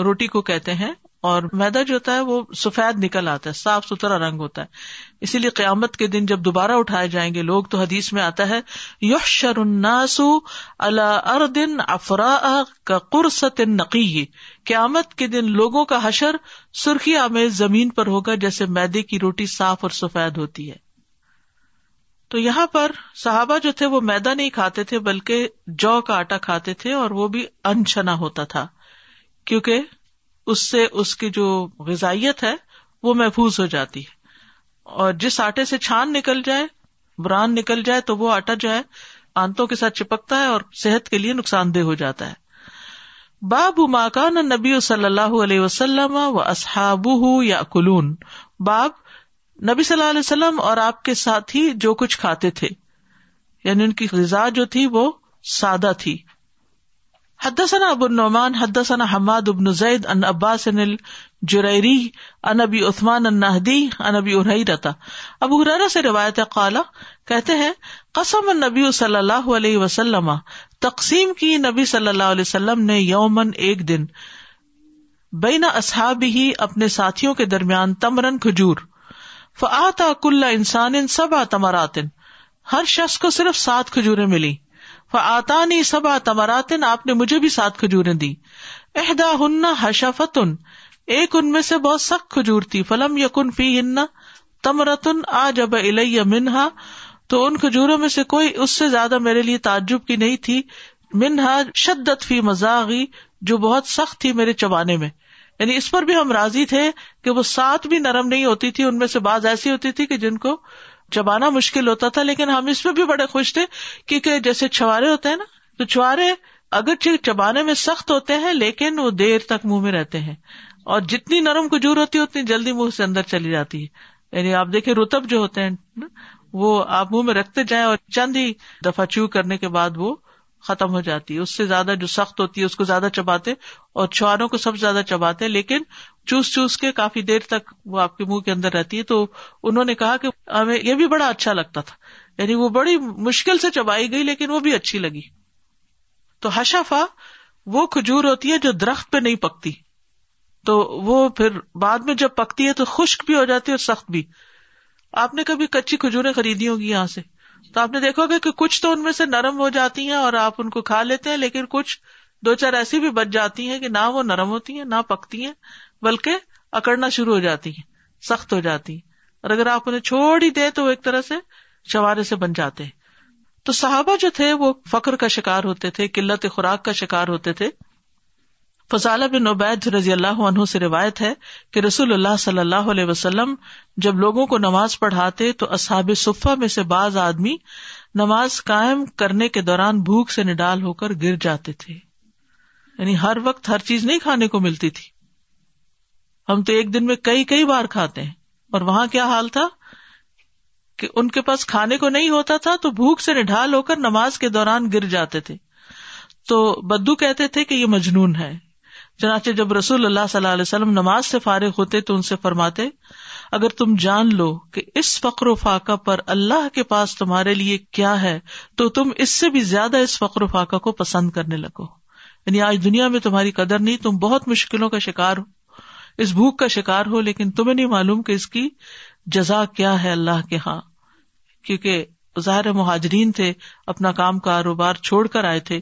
روٹی 0.04 0.26
کو 0.36 0.42
کہتے 0.50 0.74
ہیں 0.82 0.92
اور 1.28 1.42
میدا 1.60 1.80
جو 1.88 1.94
ہوتا 1.94 2.12
ہے 2.14 2.20
وہ 2.26 2.42
سفید 2.56 3.02
نکل 3.04 3.26
آتا 3.28 3.48
ہے 3.50 3.54
صاف 3.54 3.86
ستھرا 3.86 4.18
رنگ 4.18 4.40
ہوتا 4.40 4.62
ہے 4.62 5.26
اسی 5.26 5.38
لیے 5.38 5.50
قیامت 5.58 5.96
کے 5.96 6.06
دن 6.14 6.26
جب 6.26 6.38
دوبارہ 6.44 6.72
اٹھائے 6.82 7.08
جائیں 7.14 7.32
گے 7.34 7.42
لوگ 7.50 7.64
تو 7.74 7.78
حدیث 7.80 8.12
میں 8.18 8.22
آتا 8.22 8.48
ہے 8.48 8.60
کا 9.10 9.18
شرناسو 9.24 10.38
نقی 13.68 14.24
قیامت 14.70 15.14
کے 15.14 15.26
دن 15.34 15.50
لوگوں 15.56 15.84
کا 15.92 15.98
حشر 16.02 16.36
سرخی 16.84 17.16
آمیز 17.16 17.56
زمین 17.58 17.88
پر 17.98 18.06
ہوگا 18.16 18.34
جیسے 18.46 18.66
میدے 18.78 19.02
کی 19.12 19.18
روٹی 19.26 19.46
صاف 19.58 19.84
اور 19.84 19.90
سفید 20.00 20.38
ہوتی 20.38 20.68
ہے 20.70 20.76
تو 22.30 22.38
یہاں 22.38 22.66
پر 22.72 22.90
صحابہ 23.24 23.58
جو 23.62 23.72
تھے 23.82 23.86
وہ 23.96 24.00
میدا 24.12 24.34
نہیں 24.34 24.50
کھاتے 24.56 24.84
تھے 24.92 24.98
بلکہ 25.12 25.46
جو 25.84 26.00
کا 26.06 26.18
آٹا 26.18 26.38
کھاتے 26.48 26.74
تھے 26.84 26.92
اور 27.04 27.10
وہ 27.20 27.28
بھی 27.36 27.46
انچنا 27.74 28.14
ہوتا 28.18 28.44
تھا 28.54 28.66
کیونکہ 29.46 29.82
اس 30.50 30.60
سے 30.70 30.84
اس 31.02 31.14
کی 31.16 31.28
جو 31.38 31.44
غذائیت 31.86 32.42
ہے 32.44 32.54
وہ 33.08 33.14
محفوظ 33.20 33.58
ہو 33.60 33.66
جاتی 33.74 34.00
ہے 34.06 34.18
اور 35.04 35.12
جس 35.24 35.40
آٹے 35.40 35.64
سے 35.70 35.78
چھان 35.86 36.12
نکل 36.12 36.42
جائے 36.44 36.66
بران 37.26 37.54
نکل 37.54 37.82
جائے 37.88 38.00
تو 38.10 38.16
وہ 38.22 38.30
آٹا 38.32 38.54
جو 38.64 38.70
ہے 38.70 38.80
آنتوں 39.42 39.66
کے 39.72 39.76
ساتھ 39.82 39.94
چپکتا 39.98 40.38
ہے 40.42 40.46
اور 40.54 40.60
صحت 40.82 41.08
کے 41.08 41.18
لیے 41.18 41.32
نقصان 41.40 41.74
دہ 41.74 41.86
ہو 41.90 41.94
جاتا 42.02 42.28
ہے 42.28 43.46
باب 43.52 43.78
ماکان 43.92 44.38
نبی 44.48 44.78
صلی 44.88 45.04
اللہ 45.04 45.36
علیہ 45.42 45.60
وسلم 45.60 46.16
و 46.22 46.40
اصحاب 46.40 47.06
یا 47.44 47.62
کلون 47.76 48.14
باب 48.70 48.98
نبی 49.70 49.82
صلی 49.84 49.96
اللہ 49.98 50.10
علیہ 50.10 50.26
وسلم 50.26 50.60
اور 50.70 50.76
آپ 50.88 51.02
کے 51.08 51.14
ساتھی 51.22 51.70
جو 51.86 51.94
کچھ 52.02 52.18
کھاتے 52.18 52.50
تھے 52.60 52.68
یعنی 53.64 53.84
ان 53.84 53.92
کی 54.02 54.06
غذا 54.12 54.48
جو 54.60 54.64
تھی 54.74 54.86
وہ 54.98 55.10
سادہ 55.56 55.92
تھی 55.98 56.16
حدثنا 57.44 57.86
حماد 57.90 58.06
بن 58.08 58.54
حد 58.60 58.78
ان 58.94 59.02
حماد 59.10 59.48
ابن 59.48 59.68
الجریری 59.68 61.92
ان 62.50 62.60
انبی 62.60 62.80
عثمان 62.88 63.44
ابی 63.44 63.76
انبی 64.08 64.34
ابو 65.46 65.60
اب 65.60 65.86
سے 65.92 66.02
روایت 66.02 66.40
کہتے 67.28 67.56
ہیں 67.62 67.70
قسم 68.18 68.50
نبی 68.64 68.90
صلی 69.00 69.16
اللہ 69.22 69.48
علیہ 69.56 69.78
وسلم 69.84 70.30
تقسیم 70.88 71.32
کی 71.38 71.56
نبی 71.70 71.84
صلی 71.96 72.08
اللہ 72.14 72.36
علیہ 72.36 72.46
وسلم 72.48 72.84
نے 72.92 72.98
یومن 73.00 73.50
ایک 73.68 73.88
دن 73.88 74.04
بینا 75.46 75.70
ہی 76.22 76.50
اپنے 76.68 76.88
ساتھیوں 77.00 77.34
کے 77.40 77.44
درمیان 77.56 77.94
تمرن 78.06 78.38
کھجور 78.46 78.86
فعط 79.60 80.02
کل 80.22 80.44
انسان 80.52 80.94
انسان 80.94 81.26
سب 81.28 81.34
آ 81.34 81.42
تمراتن 81.56 82.16
ہر 82.72 82.84
شخص 82.96 83.18
کو 83.18 83.30
صرف 83.40 83.56
سات 83.56 83.90
کھجورے 83.92 84.26
ملی 84.36 84.54
تمراتن 85.14 86.84
آپ 86.84 87.06
نے 87.06 87.12
مجھے 87.12 87.38
بھی 87.38 87.48
سات 87.48 87.84
دی 88.20 88.32
ساتھیں 88.96 89.30
ہن 89.40 89.64
فتن 90.16 90.54
ایک 91.14 91.34
ان 91.36 91.50
میں 91.52 91.60
سے 91.68 91.78
بہت 91.86 92.00
سخت 92.00 92.30
کھجور 92.32 92.62
تھی 92.70 92.82
فلم 92.88 93.50
فی 93.56 93.78
ہن 93.78 93.94
تمرتن 94.62 95.20
آ 95.40 95.48
جب 95.56 95.74
منہا 96.34 96.68
تو 97.32 97.44
ان 97.46 97.56
کھجوروں 97.56 97.96
میں 97.98 98.08
سے 98.18 98.24
کوئی 98.34 98.52
اس 98.62 98.70
سے 98.78 98.88
زیادہ 98.90 99.18
میرے 99.28 99.42
لیے 99.42 99.58
تعجب 99.66 100.04
کی 100.06 100.16
نہیں 100.24 100.36
تھی 100.44 100.60
منہا 101.22 101.60
شدت 101.84 102.22
فی 102.24 102.40
مزاغی 102.48 103.04
جو 103.50 103.56
بہت 103.58 103.86
سخت 103.86 104.18
تھی 104.20 104.32
میرے 104.40 104.52
چبانے 104.62 104.96
میں 104.96 105.08
یعنی 105.58 105.76
اس 105.76 105.90
پر 105.90 106.02
بھی 106.08 106.14
ہم 106.14 106.30
راضی 106.32 106.64
تھے 106.66 106.82
کہ 107.24 107.30
وہ 107.38 107.42
ساتھ 107.46 107.86
بھی 107.92 107.98
نرم 107.98 108.28
نہیں 108.28 108.44
ہوتی 108.44 108.70
تھی 108.76 108.84
ان 108.84 108.98
میں 108.98 109.06
سے 109.14 109.18
بعض 109.26 109.46
ایسی 109.46 109.70
ہوتی 109.70 109.92
تھی 109.96 110.06
کہ 110.12 110.16
جن 110.18 110.36
کو 110.44 110.56
چبانا 111.14 111.48
مشکل 111.50 111.88
ہوتا 111.88 112.08
تھا 112.16 112.22
لیکن 112.22 112.50
ہم 112.50 112.66
اس 112.72 112.84
میں 112.84 112.92
بھی 112.98 113.04
بڑے 113.10 113.26
خوش 113.30 113.52
تھے 113.54 113.64
کیونکہ 114.08 114.38
جیسے 114.46 114.68
چھوارے 114.78 115.08
ہوتے 115.08 115.28
ہیں 115.28 115.36
نا 115.36 115.44
تو 115.78 115.84
چھوارے 115.94 116.30
اگر 116.78 117.04
چبانے 117.28 117.62
میں 117.68 117.74
سخت 117.82 118.10
ہوتے 118.10 118.34
ہیں 118.42 118.52
لیکن 118.54 118.98
وہ 118.98 119.10
دیر 119.22 119.46
تک 119.48 119.64
منہ 119.66 119.80
میں 119.86 119.92
رہتے 119.92 120.18
ہیں 120.26 120.34
اور 120.92 121.00
جتنی 121.12 121.40
نرم 121.46 121.68
کجور 121.68 121.96
ہوتی 121.96 122.18
ہے 122.18 122.22
اتنی 122.22 122.42
جلدی 122.52 122.72
منہ 122.80 122.90
سے 122.96 123.02
اندر 123.04 123.22
چلی 123.32 123.50
جاتی 123.50 123.82
ہے 123.82 124.38
یعنی 124.38 124.54
آپ 124.54 124.68
دیکھیں 124.72 124.94
رتب 124.94 125.28
جو 125.30 125.38
ہوتے 125.38 125.62
ہیں 125.62 126.04
وہ 126.62 126.68
آپ 126.98 127.12
منہ 127.12 127.22
میں 127.30 127.34
رکھتے 127.34 127.64
جائیں 127.72 127.84
اور 127.86 127.96
چند 128.14 128.36
ہی 128.36 128.52
دفعہ 128.84 129.04
چو 129.16 129.26
کرنے 129.36 129.58
کے 129.64 129.68
بعد 129.78 129.96
وہ 130.04 130.14
ختم 130.68 130.92
ہو 130.94 131.00
جاتی 131.00 131.34
ہے 131.34 131.40
اس 131.40 131.54
سے 131.56 131.64
زیادہ 131.66 131.94
جو 132.00 132.06
سخت 132.14 132.40
ہوتی 132.40 132.60
ہے 132.60 132.66
اس 132.66 132.74
کو 132.76 132.84
زیادہ 132.84 133.08
چباتے 133.14 133.52
اور 134.00 134.08
چھواروں 134.16 134.48
کو 134.54 134.58
سب 134.64 134.76
زیادہ 134.78 135.00
چباتے 135.08 135.48
لیکن 135.48 135.82
چوس 136.32 136.50
چوس 136.54 136.76
کے 136.76 136.86
کے 136.86 136.92
کافی 136.96 137.22
دیر 137.30 137.46
تک 137.50 137.72
وہ 137.94 138.00
آپ 138.00 138.20
منہ 138.20 138.40
کے 138.44 138.52
اندر 138.52 138.72
رہتی 138.76 138.98
ہے 138.98 139.02
تو 139.12 139.24
انہوں 139.70 139.84
نے 139.90 139.94
کہا 140.02 140.16
کہ 140.22 140.28
ہمیں 140.54 140.76
یہ 140.78 140.94
بھی 141.02 141.06
بڑا 141.14 141.28
اچھا 141.28 141.52
لگتا 141.52 141.80
تھا 141.90 141.94
یعنی 142.42 142.54
وہ 142.64 142.68
بڑی 142.76 142.96
مشکل 143.30 143.58
سے 143.64 143.70
چبائی 143.74 144.10
گئی 144.12 144.22
لیکن 144.22 144.50
وہ 144.50 144.60
بھی 144.66 144.74
اچھی 144.74 144.98
لگی 144.98 145.22
تو 146.44 146.60
ہشفا 146.60 147.04
وہ 147.74 147.86
کھجور 147.96 148.24
ہوتی 148.24 148.52
ہے 148.52 148.58
جو 148.66 148.72
درخت 148.84 149.10
پہ 149.12 149.18
نہیں 149.18 149.36
پکتی 149.46 149.72
تو 150.68 150.78
وہ 151.04 151.28
پھر 151.40 151.58
بعد 151.82 151.98
میں 152.06 152.14
جب 152.22 152.34
پکتی 152.36 152.66
ہے 152.66 152.72
تو 152.76 152.84
خشک 152.84 153.24
بھی 153.26 153.34
ہو 153.34 153.44
جاتی 153.50 153.72
ہے 153.72 153.74
اور 153.74 153.84
سخت 153.94 154.10
بھی 154.10 154.22
آپ 155.22 155.34
نے 155.34 155.42
کبھی 155.46 155.66
کچی 155.76 155.96
کھجورے 156.04 156.32
خریدی 156.32 156.68
ہوگی 156.68 156.88
یہاں 156.90 157.06
سے 157.14 157.20
تو 157.72 157.80
آپ 157.80 157.90
نے 157.92 158.00
دیکھا 158.00 158.24
گا 158.30 158.38
کہ 158.42 158.50
کچھ 158.56 158.80
تو 158.82 158.90
ان 158.92 159.02
میں 159.02 159.12
سے 159.12 159.24
نرم 159.26 159.58
ہو 159.60 159.68
جاتی 159.74 160.06
ہیں 160.06 160.14
اور 160.16 160.32
آپ 160.42 160.54
ان 160.58 160.70
کو 160.70 160.82
کھا 160.90 161.02
لیتے 161.02 161.30
ہیں 161.30 161.36
لیکن 161.36 161.66
کچھ 161.70 161.98
دو 162.46 162.54
چار 162.62 162.72
ایسی 162.72 162.98
بھی 163.00 163.10
بچ 163.18 163.28
جاتی 163.32 163.68
ہیں 163.68 163.78
کہ 163.78 163.88
نہ 163.88 164.04
وہ 164.14 164.22
نرم 164.22 164.48
ہوتی 164.50 164.76
ہیں 164.78 164.84
نہ 164.84 165.00
پکتی 165.08 165.44
ہیں 165.44 165.52
بلکہ 166.02 166.36
اکڑنا 166.80 167.08
شروع 167.16 167.34
ہو 167.34 167.40
جاتی 167.40 167.70
ہیں 167.78 167.82
سخت 168.28 168.52
ہو 168.52 168.60
جاتی 168.68 168.92
ہیں 168.92 169.00
اور 169.42 169.50
اگر 169.50 169.66
آپ 169.72 169.82
انہیں 169.88 170.00
چھوڑ 170.10 170.42
ہی 170.42 170.50
دیں 170.60 170.70
تو 170.74 170.84
وہ 170.84 170.90
ایک 170.90 171.02
طرح 171.04 171.20
سے 171.28 171.34
شوارے 171.92 172.22
سے 172.32 172.36
بن 172.36 172.52
جاتے 172.56 172.84
ہیں 172.84 172.90
تو 173.66 173.72
صحابہ 173.80 174.16
جو 174.20 174.28
تھے 174.34 174.52
وہ 174.64 174.72
فخر 174.90 175.16
کا 175.22 175.28
شکار 175.36 175.64
ہوتے 175.64 175.90
تھے 175.96 176.08
قلت 176.18 176.46
خوراک 176.52 176.84
کا 176.84 176.92
شکار 177.02 177.28
ہوتے 177.28 177.52
تھے 177.60 177.68
فضالہ 178.92 179.24
بن 179.32 179.46
عبید 179.46 179.86
رضی 179.94 180.12
اللہ 180.12 180.40
عنہ 180.48 180.64
سے 180.68 180.78
روایت 180.80 181.20
ہے 181.20 181.32
کہ 181.72 181.80
رسول 181.80 182.12
اللہ 182.12 182.36
صلی 182.44 182.58
اللہ 182.58 182.88
علیہ 182.94 183.04
وسلم 183.10 183.54
جب 184.06 184.18
لوگوں 184.22 184.46
کو 184.52 184.58
نماز 184.58 184.98
پڑھاتے 185.00 185.50
تو 185.62 185.66
اصحاب 185.76 186.10
میں 186.60 186.68
سے 186.76 186.82
بعض 186.94 187.16
آدمی 187.24 187.54
نماز 188.20 188.56
قائم 188.70 189.04
کرنے 189.22 189.48
کے 189.56 189.60
دوران 189.68 190.00
بھوک 190.08 190.30
سے 190.36 190.42
نڈال 190.44 190.82
ہو 190.82 190.92
کر 191.02 191.12
گر 191.22 191.36
جاتے 191.40 191.72
تھے 191.84 191.94
یعنی 191.94 193.16
ہر 193.22 193.36
وقت 193.44 193.68
ہر 193.68 193.84
چیز 193.90 194.04
نہیں 194.06 194.18
کھانے 194.22 194.48
کو 194.54 194.60
ملتی 194.60 194.90
تھی 194.96 195.04
ہم 196.52 196.62
تو 196.68 196.72
ایک 196.78 196.92
دن 196.94 197.06
میں 197.06 197.16
کئی 197.30 197.44
کئی 197.52 197.64
بار 197.64 197.84
کھاتے 197.90 198.22
ہیں 198.22 198.32
اور 198.74 198.80
وہاں 198.90 199.06
کیا 199.12 199.24
حال 199.34 199.48
تھا 199.58 199.68
کہ 201.02 201.08
ان 201.14 201.28
کے 201.36 201.42
پاس 201.42 201.64
کھانے 201.66 201.98
کو 201.98 202.08
نہیں 202.16 202.28
ہوتا 202.30 202.56
تھا 202.62 202.74
تو 202.82 202.90
بھوک 203.02 203.20
سے 203.20 203.34
نڈال 203.42 203.74
ہو 203.74 203.82
کر 203.92 203.96
نماز 204.08 204.38
کے 204.38 204.48
دوران 204.58 204.88
گر 204.94 205.04
جاتے 205.14 205.40
تھے 205.50 205.56
تو 206.48 206.58
بدو 206.90 207.14
کہتے 207.24 207.48
تھے 207.54 207.64
کہ 207.70 207.74
یہ 207.74 207.86
مجنون 207.94 208.34
ہے 208.36 208.50
چنانچہ 209.20 209.50
جب 209.56 209.72
رسول 209.72 210.06
اللہ 210.06 210.26
صلی 210.30 210.38
اللہ 210.38 210.52
علیہ 210.56 210.62
وسلم 210.62 210.90
نماز 210.98 211.26
سے 211.26 211.38
فارغ 211.46 211.70
ہوتے 211.78 212.00
تو 212.10 212.14
ان 212.14 212.22
سے 212.28 212.34
فرماتے 212.42 212.86
اگر 213.56 213.68
تم 213.78 213.94
جان 214.00 214.34
لو 214.36 214.52
کہ 214.74 214.82
اس 215.00 215.18
فخر 215.20 215.46
و 215.46 215.54
فاقہ 215.62 215.96
پر 216.04 216.20
اللہ 216.34 216.68
کے 216.74 216.82
پاس 216.92 217.16
تمہارے 217.16 217.54
لیے 217.54 217.76
کیا 217.98 218.20
ہے 218.22 218.38
تو 218.78 218.88
تم 218.98 219.10
اس 219.24 219.30
سے 219.40 219.48
بھی 219.56 219.60
زیادہ 219.72 219.96
اس 220.06 220.16
فخر 220.18 220.42
و 220.42 220.46
فاقہ 220.54 220.76
کو 220.86 220.92
پسند 221.02 221.30
کرنے 221.38 221.56
لگو 221.56 221.84
یعنی 222.46 222.62
آج 222.62 222.78
دنیا 222.84 223.08
میں 223.16 223.20
تمہاری 223.22 223.50
قدر 223.60 223.78
نہیں 223.78 223.96
تم 224.02 224.16
بہت 224.18 224.48
مشکلوں 224.48 224.88
کا 224.90 224.98
شکار 225.08 225.36
ہو 225.36 225.44
اس 226.22 226.32
بھوک 226.34 226.58
کا 226.58 226.66
شکار 226.76 227.06
ہو 227.10 227.20
لیکن 227.20 227.50
تمہیں 227.58 227.74
نہیں 227.74 227.86
معلوم 227.96 228.22
کہ 228.22 228.32
اس 228.40 228.46
کی 228.54 228.68
جزا 229.34 229.64
کیا 229.76 230.02
ہے 230.02 230.10
اللہ 230.12 230.46
کے 230.50 230.58
ہاں 230.66 230.80
کیونکہ 231.66 232.04
ظاہر 232.44 232.72
مہاجرین 232.72 233.32
تھے 233.38 233.52
اپنا 233.92 234.12
کام 234.22 234.38
کاروبار 234.48 234.94
چھوڑ 235.08 235.26
کر 235.36 235.44
آئے 235.44 235.60
تھے 235.68 235.80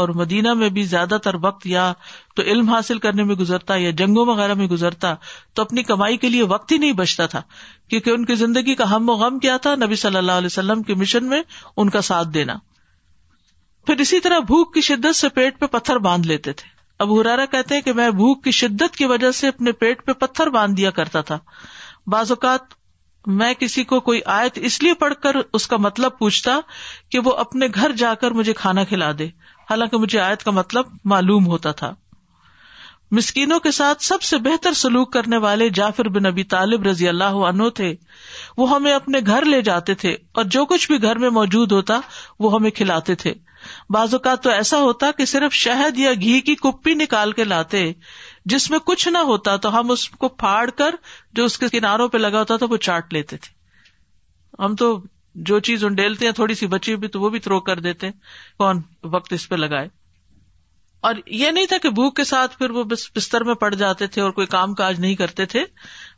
اور 0.00 0.08
مدینہ 0.14 0.52
میں 0.62 0.68
بھی 0.68 0.82
زیادہ 0.84 1.16
تر 1.24 1.34
وقت 1.42 1.66
یا 1.66 1.92
تو 2.36 2.42
علم 2.52 2.68
حاصل 2.70 2.98
کرنے 3.04 3.22
میں 3.28 3.34
گزرتا 3.34 3.76
یا 3.76 3.90
جنگوں 3.98 4.24
وغیرہ 4.26 4.54
میں 4.54 4.66
گزرتا 4.68 5.14
تو 5.54 5.62
اپنی 5.62 5.82
کمائی 5.82 6.16
کے 6.24 6.28
لیے 6.28 6.42
وقت 6.52 6.72
ہی 6.72 6.76
نہیں 6.78 6.92
بچتا 7.00 7.26
تھا 7.34 7.40
کیونکہ 7.90 8.10
ان 8.10 8.24
کی 8.24 8.34
زندگی 8.42 8.74
کا 8.82 8.90
ہم 8.90 9.08
و 9.08 9.14
غم 9.24 9.38
کیا 9.44 9.56
تھا 9.66 9.74
نبی 9.84 9.96
صلی 10.04 10.16
اللہ 10.16 10.32
علیہ 10.42 10.46
وسلم 10.52 10.82
کے 10.90 10.94
مشن 11.04 11.26
میں 11.28 11.40
ان 11.76 11.90
کا 11.90 12.00
ساتھ 12.10 12.28
دینا 12.34 12.56
پھر 13.86 14.00
اسی 14.00 14.20
طرح 14.20 14.38
بھوک 14.46 14.74
کی 14.74 14.80
شدت 14.90 15.16
سے 15.16 15.28
پیٹ 15.34 15.58
پہ 15.60 15.66
پتھر 15.76 15.98
باندھ 16.06 16.26
لیتے 16.26 16.52
تھے 16.62 16.76
اب 17.04 17.18
ہرارا 17.20 17.44
کہتے 17.50 17.74
ہیں 17.74 17.82
کہ 17.82 17.92
میں 17.92 18.10
بھوک 18.10 18.42
کی 18.44 18.50
شدت 18.50 18.96
کی 18.96 19.04
وجہ 19.06 19.30
سے 19.40 19.48
اپنے 19.48 19.72
پیٹ 19.82 20.04
پہ 20.06 20.12
پتھر 20.26 20.48
باندھ 20.56 20.76
دیا 20.76 20.90
کرتا 20.90 21.20
تھا 21.28 21.38
بعض 22.12 22.30
اوقات 22.32 22.76
میں 23.40 23.52
کسی 23.58 23.82
کو 23.84 23.98
کوئی 24.00 24.20
آیت 24.40 24.58
اس 24.68 24.82
لیے 24.82 24.94
پڑھ 25.00 25.14
کر 25.22 25.36
اس 25.52 25.66
کا 25.68 25.76
مطلب 25.86 26.18
پوچھتا 26.18 26.58
کہ 27.10 27.18
وہ 27.24 27.32
اپنے 27.46 27.66
گھر 27.74 27.92
جا 28.02 28.14
کر 28.20 28.30
مجھے 28.40 28.52
کھانا 28.56 28.84
کھلا 28.92 29.10
دے 29.18 29.28
حالانکہ 29.70 29.96
مجھے 30.00 30.20
آیت 30.20 30.42
کا 30.44 30.50
مطلب 30.58 30.86
معلوم 31.12 31.46
ہوتا 31.46 31.72
تھا 31.80 31.94
مسکینوں 33.16 33.58
کے 33.66 33.70
ساتھ 33.72 34.02
سب 34.04 34.22
سے 34.22 34.38
بہتر 34.46 34.72
سلوک 34.78 35.12
کرنے 35.12 35.36
والے 35.44 35.68
جافر 35.78 36.08
طالب 36.50 36.82
رضی 36.86 37.08
اللہ 37.08 37.36
عنہ 37.50 37.68
تھے 37.74 37.92
وہ 38.56 38.68
ہمیں 38.70 38.92
اپنے 38.92 39.18
گھر 39.26 39.44
لے 39.44 39.60
جاتے 39.68 39.94
تھے 40.02 40.14
اور 40.40 40.44
جو 40.56 40.64
کچھ 40.72 40.86
بھی 40.92 41.00
گھر 41.08 41.18
میں 41.24 41.30
موجود 41.38 41.72
ہوتا 41.72 41.98
وہ 42.44 42.52
ہمیں 42.54 42.70
کھلاتے 42.80 43.14
تھے 43.24 43.32
بعض 43.94 44.14
اوقات 44.14 44.42
تو 44.42 44.50
ایسا 44.50 44.78
ہوتا 44.88 45.10
کہ 45.18 45.24
صرف 45.32 45.54
شہد 45.62 45.98
یا 45.98 46.12
گھی 46.20 46.40
کی 46.48 46.54
کپی 46.62 46.94
نکال 47.02 47.32
کے 47.40 47.44
لاتے 47.44 47.84
جس 48.54 48.70
میں 48.70 48.78
کچھ 48.86 49.08
نہ 49.08 49.24
ہوتا 49.32 49.56
تو 49.66 49.78
ہم 49.78 49.90
اس 49.90 50.08
کو 50.24 50.28
پھاڑ 50.44 50.68
کر 50.78 50.94
جو 51.40 51.44
اس 51.50 51.58
کے 51.64 51.68
کناروں 51.78 52.08
پہ 52.14 52.18
لگا 52.18 52.38
ہوتا 52.38 52.56
تھا 52.56 52.66
وہ 52.70 52.76
چاٹ 52.90 53.12
لیتے 53.14 53.36
تھے 53.46 53.56
ہم 54.64 54.76
تو 54.84 54.98
جو 55.48 55.58
چیز 55.60 55.84
انڈیلتے 55.84 56.24
ہیں 56.26 56.32
تھوڑی 56.32 56.54
سی 56.54 56.66
بچی 56.66 56.94
بھی 56.96 57.08
تو 57.08 57.20
وہ 57.20 57.28
بھی 57.30 57.38
تھرو 57.40 57.58
کر 57.60 57.80
دیتے 57.80 58.06
ہیں 58.06 58.12
کون 58.58 58.80
وقت 59.12 59.32
اس 59.32 59.48
پہ 59.48 59.54
لگائے 59.56 59.88
اور 61.08 61.14
یہ 61.30 61.50
نہیں 61.50 61.66
تھا 61.66 61.76
کہ 61.82 61.90
بھوک 61.98 62.16
کے 62.16 62.24
ساتھ 62.24 62.56
پھر 62.58 62.70
وہ 62.76 62.82
بستر 63.14 63.44
میں 63.44 63.54
پڑ 63.54 63.74
جاتے 63.74 64.06
تھے 64.14 64.22
اور 64.22 64.30
کوئی 64.38 64.46
کام 64.56 64.74
کاج 64.74 65.00
نہیں 65.00 65.14
کرتے 65.16 65.46
تھے 65.54 65.64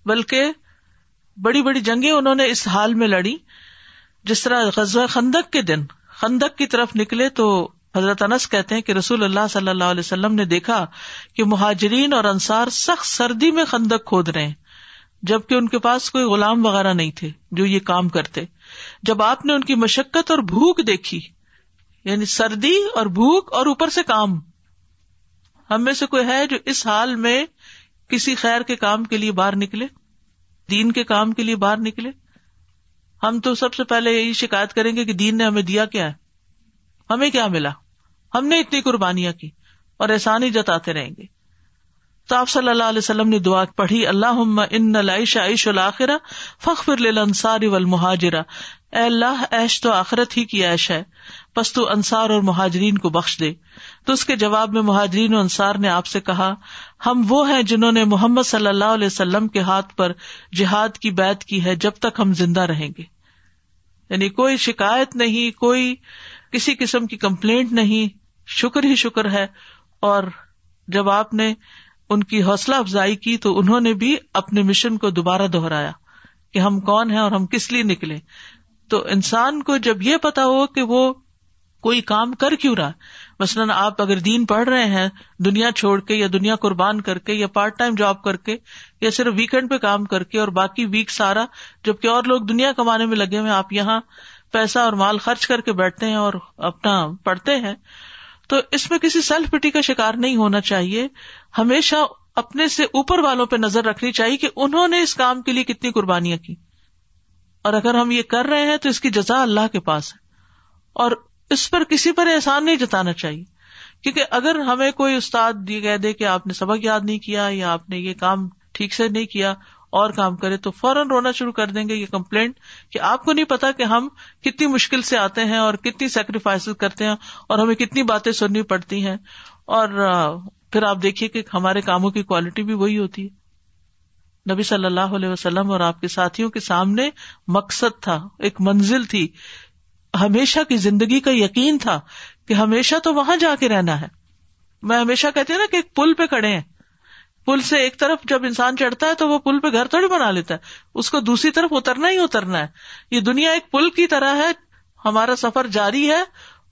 بلکہ 0.07 0.53
بڑی 1.43 1.63
بڑی 1.63 1.81
جنگیں 1.81 2.11
انہوں 2.11 2.35
نے 2.35 2.45
اس 2.51 2.67
حال 2.69 2.95
میں 3.03 3.09
لڑی 3.09 3.35
جس 4.31 4.43
طرح 4.43 4.65
غزوہ 4.77 5.07
خندق 5.11 5.51
کے 5.53 5.63
دن 5.63 5.85
خندق 6.21 6.57
کی 6.59 6.67
طرف 6.77 6.97
نکلے 7.01 7.29
تو 7.39 7.49
حضرت 7.97 8.23
انس 8.23 8.49
کہتے 8.49 8.75
ہیں 8.75 8.83
کہ 8.83 8.93
رسول 8.93 9.23
اللہ 9.25 9.47
صلی 9.51 9.69
اللہ 9.69 9.85
علیہ 9.95 10.01
وسلم 10.01 10.35
نے 10.35 10.45
دیکھا 10.45 10.85
کہ 11.37 11.45
مہاجرین 11.53 12.13
اور 12.15 12.25
انصار 12.33 12.69
سخت 12.73 13.07
سردی 13.07 13.51
میں 13.53 13.65
خندق 13.69 14.07
کھود 14.09 14.29
رہے 14.29 14.47
ہیں 14.47 14.55
جبکہ 15.31 15.55
ان 15.55 15.69
کے 15.69 15.79
پاس 15.87 16.11
کوئی 16.11 16.25
غلام 16.25 16.65
وغیرہ 16.67 16.93
نہیں 16.95 17.11
تھے 17.17 17.31
جو 17.57 17.65
یہ 17.67 17.81
کام 17.89 18.09
کرتے 18.09 18.45
جب 19.09 19.23
آپ 19.23 19.45
نے 19.47 19.53
ان 19.53 19.65
کی 19.65 19.75
مشقت 19.85 20.31
اور 20.31 20.39
بھوک 20.49 20.81
دیکھی 20.87 21.21
یعنی 22.05 22.25
سردی 22.35 22.73
اور 22.97 23.07
بھوک 23.19 23.53
اور 23.55 23.67
اوپر 23.67 23.91
سے 23.97 24.03
کام 24.07 24.39
ہم 25.71 25.85
میں 25.85 25.93
سے 25.95 26.07
کوئی 26.15 26.25
ہے 26.27 26.47
جو 26.51 26.57
اس 26.73 26.87
حال 26.87 27.15
میں 27.27 27.45
کسی 28.11 28.35
خیر 28.35 28.63
کے 28.69 28.77
کام 28.77 29.05
کے 29.13 29.17
لیے 29.17 29.33
باہر 29.41 29.57
نکلے 29.57 29.87
دین 30.71 30.93
کے 30.93 31.05
کام 31.05 31.33
کے 31.33 31.43
لیے 31.43 31.57
باہر 31.65 31.79
نکلے 31.81 32.11
ہم 33.23 33.39
تو 33.45 33.55
سب 33.61 33.75
سے 33.75 33.85
پہلے 33.85 34.13
یہی 34.13 34.33
شکایت 34.41 34.73
کریں 34.75 34.95
گے 34.97 35.05
کہ 35.05 35.13
دین 35.23 35.37
نے 35.39 35.45
ہمیں 35.45 35.63
دیا 35.71 35.85
کیا 35.95 36.07
ہے 36.09 36.13
ہمیں 37.11 37.29
کیا 37.31 37.47
ملا 37.57 37.71
ہم 38.35 38.47
نے 38.47 38.59
اتنی 38.61 38.81
قربانیاں 38.81 39.33
کی 39.41 39.51
اور 40.03 40.09
احسانی 40.09 40.51
جتاتے 40.51 40.93
رہیں 40.93 41.11
گے 41.19 41.25
تو 42.31 42.37
آپ 42.37 42.49
صلی 42.49 42.69
اللہ 42.69 42.91
علیہ 42.93 42.99
وسلم 43.03 43.29
نے 43.29 43.39
دعا 43.47 43.63
پڑھی 43.77 44.07
اللہ 44.07 44.41
اللہ 44.41 44.75
ان 44.77 44.97
عیش 45.11 45.37
عیش 45.45 45.67
الآخرہ 45.69 46.17
اے 48.99 49.65
تو 49.83 49.91
آخرت 49.93 50.37
ہی 50.37 50.45
کی 50.53 50.65
عیش 50.67 50.91
ہے 50.91 51.03
تو 51.75 51.89
انصار 51.95 52.31
اور 52.31 52.41
مہاجرین 52.51 52.99
کو 52.99 53.09
بخش 53.17 53.39
دے 53.41 53.53
تو 54.07 54.13
اس 54.13 54.25
کے 54.31 54.37
جواب 54.45 54.73
میں 54.75 54.83
مہاجرین 54.93 55.35
انصار 55.37 55.75
نے 55.85 55.89
آپ 55.97 56.07
سے 56.13 56.21
کہا 56.31 56.53
ہم 57.07 57.23
وہ 57.29 57.41
ہیں 57.51 57.63
جنہوں 57.73 57.91
نے 57.99 58.05
محمد 58.15 58.47
صلی 58.53 58.67
اللہ 58.75 58.95
علیہ 58.99 59.07
وسلم 59.13 59.49
کے 59.57 59.61
ہاتھ 59.73 59.95
پر 59.97 60.13
جہاد 60.61 60.99
کی 61.07 61.11
بات 61.23 61.45
کی 61.51 61.65
ہے 61.65 61.75
جب 61.87 61.99
تک 62.07 62.21
ہم 62.21 62.33
زندہ 62.45 62.61
رہیں 62.75 62.89
گے 62.99 63.03
یعنی 64.11 64.29
کوئی 64.41 64.57
شکایت 64.69 65.17
نہیں 65.25 65.59
کوئی 65.67 65.95
کسی 66.53 66.75
قسم 66.79 67.07
کی 67.13 67.17
کمپلینٹ 67.29 67.73
نہیں 67.83 68.17
شکر 68.61 68.85
ہی 68.91 68.95
شکر 69.07 69.31
ہے 69.31 69.47
اور 70.13 70.33
جب 70.95 71.09
آپ 71.11 71.35
نے 71.43 71.53
ان 72.15 72.23
کی 72.31 72.43
حوصلہ 72.43 72.75
افزائی 72.85 73.17
کی 73.25 73.37
تو 73.47 73.59
انہوں 73.59 73.81
نے 73.87 73.93
بھی 73.99 74.17
اپنے 74.41 74.63
مشن 74.71 74.97
کو 75.03 75.11
دوبارہ 75.19 75.47
دہرایا 75.57 75.91
کہ 76.53 76.59
ہم 76.59 76.81
کون 76.89 77.11
ہیں 77.11 77.19
اور 77.19 77.33
ہم 77.33 77.47
کس 77.53 77.71
لیے 77.73 77.83
نکلے 77.91 78.17
تو 78.91 79.03
انسان 79.15 79.63
کو 79.63 79.77
جب 79.89 80.03
یہ 80.03 80.17
پتا 80.23 80.45
ہو 80.53 80.67
کہ 80.79 80.83
وہ 80.93 81.03
کوئی 81.87 82.01
کام 82.11 82.33
کر 82.41 82.55
کیوں 82.63 82.75
رہا 82.77 82.91
مثلاً 83.41 83.71
آپ 83.75 84.01
اگر 84.03 84.19
دین 84.25 84.45
پڑھ 84.47 84.69
رہے 84.69 84.85
ہیں 84.97 85.09
دنیا 85.45 85.71
چھوڑ 85.83 85.93
کے 86.09 86.15
یا 86.15 86.27
دنیا 86.33 86.57
قربان 86.65 87.01
کر 87.07 87.19
کے 87.29 87.35
یا 87.35 87.47
پارٹ 87.55 87.79
ٹائم 87.79 87.95
جاب 87.99 88.23
کر 88.23 88.37
کے 88.49 88.57
یا 89.01 89.11
صرف 89.19 89.35
ویکینڈ 89.37 89.71
پہ 89.71 89.79
کام 89.87 90.05
کر 90.15 90.23
کے 90.33 90.39
اور 90.41 90.49
باقی 90.59 90.85
ویک 90.97 91.11
سارا 91.11 91.45
جبکہ 91.85 92.09
اور 92.15 92.25
لوگ 92.33 92.41
دنیا 92.51 92.73
کمانے 92.83 93.07
میں 93.13 93.17
لگے 93.17 93.39
ہوئے 93.39 93.51
آپ 93.63 93.73
یہاں 93.73 94.01
پیسہ 94.53 94.79
اور 94.79 94.93
مال 95.05 95.19
خرچ 95.29 95.47
کر 95.47 95.61
کے 95.61 95.73
بیٹھتے 95.83 96.07
ہیں 96.09 96.15
اور 96.27 96.35
اپنا 96.73 96.99
پڑھتے 97.25 97.57
ہیں 97.67 97.75
تو 98.53 98.57
اس 98.77 98.91
میں 98.91 98.99
کسی 98.99 99.21
سیلف 99.23 99.51
پٹی 99.51 99.71
کا 99.71 99.81
شکار 99.89 100.15
نہیں 100.23 100.37
ہونا 100.37 100.61
چاہیے 100.69 101.07
ہمیشہ 101.59 101.97
اپنے 102.41 102.67
سے 102.69 102.83
اوپر 102.99 103.19
والوں 103.25 103.47
پہ 103.47 103.57
نظر 103.57 103.85
رکھنی 103.85 104.11
چاہیے 104.19 104.37
کہ 104.43 104.49
انہوں 104.65 104.89
نے 104.89 105.01
اس 105.03 105.15
کام 105.15 105.41
کے 105.43 105.53
لیے 105.53 105.65
کتنی 105.71 105.91
قربانیاں 105.93 106.37
کی 106.45 106.55
اور 107.69 107.73
اگر 107.75 107.95
ہم 107.95 108.11
یہ 108.11 108.23
کر 108.29 108.47
رہے 108.51 108.67
ہیں 108.67 108.77
تو 108.83 108.89
اس 108.89 109.01
کی 109.01 109.11
جزا 109.17 109.41
اللہ 109.43 109.67
کے 109.73 109.81
پاس 109.89 110.13
ہے 110.15 110.19
اور 111.03 111.13
اس 111.57 111.71
پر 111.71 111.85
کسی 111.91 112.13
پر 112.21 112.27
احسان 112.35 112.65
نہیں 112.65 112.77
جتانا 112.85 113.13
چاہیے 113.23 113.43
کیونکہ 114.03 114.25
اگر 114.39 114.59
ہمیں 114.67 114.91
کوئی 115.01 115.15
استاد 115.15 115.71
یہ 115.71 115.81
گئے 115.83 115.97
دے 115.99 116.13
کہ 116.21 116.25
آپ 116.27 116.47
نے 116.47 116.53
سبق 116.55 116.85
یاد 116.85 117.01
نہیں 117.05 117.19
کیا 117.27 117.49
یا 117.53 117.73
آپ 117.73 117.89
نے 117.91 117.99
یہ 117.99 118.15
کام 118.21 118.49
ٹھیک 118.75 118.95
سے 118.95 119.09
نہیں 119.09 119.27
کیا 119.33 119.53
اور 119.99 120.11
کام 120.17 120.37
کرے 120.43 120.57
تو 120.65 120.71
فوراً 120.81 121.09
رونا 121.11 121.31
شروع 121.39 121.53
کر 121.53 121.71
دیں 121.77 121.83
گے 121.89 121.95
یہ 121.95 122.07
کمپلینٹ 122.11 122.59
کہ 122.93 122.99
آپ 123.11 123.25
کو 123.25 123.33
نہیں 123.33 123.45
پتا 123.53 123.71
کہ 123.77 123.83
ہم 123.93 124.09
کتنی 124.45 124.67
مشکل 124.75 125.03
سے 125.11 125.17
آتے 125.19 125.45
ہیں 125.45 125.59
اور 125.59 125.75
کتنی 125.85 126.09
سیکریفائس 126.17 126.69
کرتے 126.81 127.07
ہیں 127.07 127.15
اور 127.49 127.59
ہمیں 127.59 127.75
کتنی 127.75 128.03
باتیں 128.13 128.33
سننی 128.43 128.63
پڑتی 128.75 129.05
ہیں 129.07 129.17
اور 129.81 129.99
پھر 130.73 130.83
آپ 130.89 130.99
دیکھیے 131.03 131.29
کہ 131.29 131.43
ہمارے 131.53 131.81
کاموں 131.83 132.11
کی 132.11 132.23
کوالٹی 132.23 132.63
بھی 132.63 132.75
وہی 132.83 132.99
ہوتی 132.99 133.27
ہے 133.29 134.53
نبی 134.53 134.63
صلی 134.63 134.85
اللہ 134.87 135.15
علیہ 135.17 135.29
وسلم 135.29 135.71
اور 135.71 135.81
آپ 135.87 136.01
کے 136.01 136.09
ساتھیوں 136.09 136.51
کے 136.51 136.61
سامنے 136.67 137.09
مقصد 137.57 138.01
تھا 138.03 138.17
ایک 138.49 138.61
منزل 138.67 139.05
تھی 139.15 139.27
ہمیشہ 140.21 140.61
کی 140.69 140.77
زندگی 140.85 141.19
کا 141.27 141.31
یقین 141.35 141.79
تھا 141.79 141.99
کہ 142.49 142.55
ہمیشہ 142.55 142.95
تو 143.05 143.13
وہاں 143.15 143.37
جا 143.41 143.55
کے 143.61 143.69
رہنا 143.69 144.01
ہے 144.01 144.07
میں 144.91 144.99
ہمیشہ 144.99 145.27
کہتی 145.35 145.53
ہوں 145.53 145.61
نا 145.61 145.67
کہ 145.71 145.77
ایک 145.77 145.95
پل 145.97 146.15
پہ 146.19 146.27
کڑے 146.37 146.59
پل 147.47 147.61
سے 147.69 147.77
ایک 147.83 147.99
طرف 148.01 148.23
جب 148.29 148.45
انسان 148.45 148.77
چڑھتا 148.77 149.07
ہے 149.07 149.15
تو 149.19 149.29
وہ 149.29 149.39
پل 149.45 149.59
پہ 149.61 149.69
گھر 149.79 149.87
تھوڑی 149.91 150.07
بنا 150.15 150.31
لیتا 150.31 150.55
ہے 150.55 150.73
اس 151.03 151.11
کو 151.11 151.21
دوسری 151.29 151.51
طرف 151.59 151.73
اترنا 151.77 152.11
ہی 152.11 152.19
اترنا 152.25 152.59
ہے 152.63 152.67
یہ 153.11 153.21
دنیا 153.29 153.51
ایک 153.53 153.71
پل 153.73 153.89
کی 153.97 154.07
طرح 154.15 154.37
ہے 154.43 154.51
ہمارا 155.05 155.37
سفر 155.45 155.67
جاری 155.73 156.09
ہے 156.11 156.23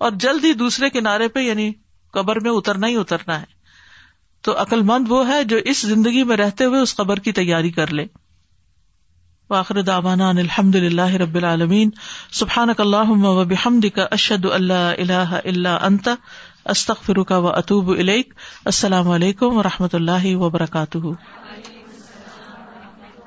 اور 0.06 0.10
جلد 0.20 0.44
ہی 0.44 0.52
دوسرے 0.64 0.90
کنارے 0.98 1.28
پہ 1.36 1.40
یعنی 1.40 1.70
قبر 2.12 2.40
میں 2.40 2.50
اترنا 2.56 2.86
ہی 2.86 2.96
اترنا 2.96 3.40
ہے 3.40 3.56
تو 4.46 4.52
عقل 4.62 4.82
مند 4.90 5.06
وہ 5.10 5.20
ہے 5.28 5.42
جو 5.52 5.56
اس 5.72 5.80
زندگی 5.92 6.22
میں 6.30 6.36
رہتے 6.36 6.64
ہوئے 6.72 6.80
اس 6.80 6.94
قبر 6.96 7.18
کی 7.26 7.32
تیاری 7.38 7.70
کر 7.80 7.92
لے 8.00 8.04
دعوانا 9.86 10.28
الحمد 10.30 10.74
باخردان 10.96 12.72
اللہم 12.84 13.24
و 13.26 13.32
بحمدک 13.52 13.98
اشہد 14.10 14.44
اللہ 14.58 14.88
الہ 14.98 15.28
الا 15.44 15.76
انت 15.86 16.08
استغفرک 16.76 17.30
و 17.40 17.46
اتوب 17.56 17.90
الیک 17.98 18.34
السلام 18.74 19.10
علیکم 19.18 19.58
و 19.58 19.62
رحمۃ 19.70 19.94
اللہ 20.02 20.34
وبرکاتہ 20.44 21.06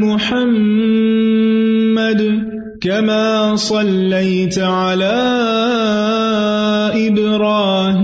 محمد 0.00 2.20
كما 2.84 3.56
صليت 3.68 4.58
على 4.68 5.12
إبراهيم 7.08 7.95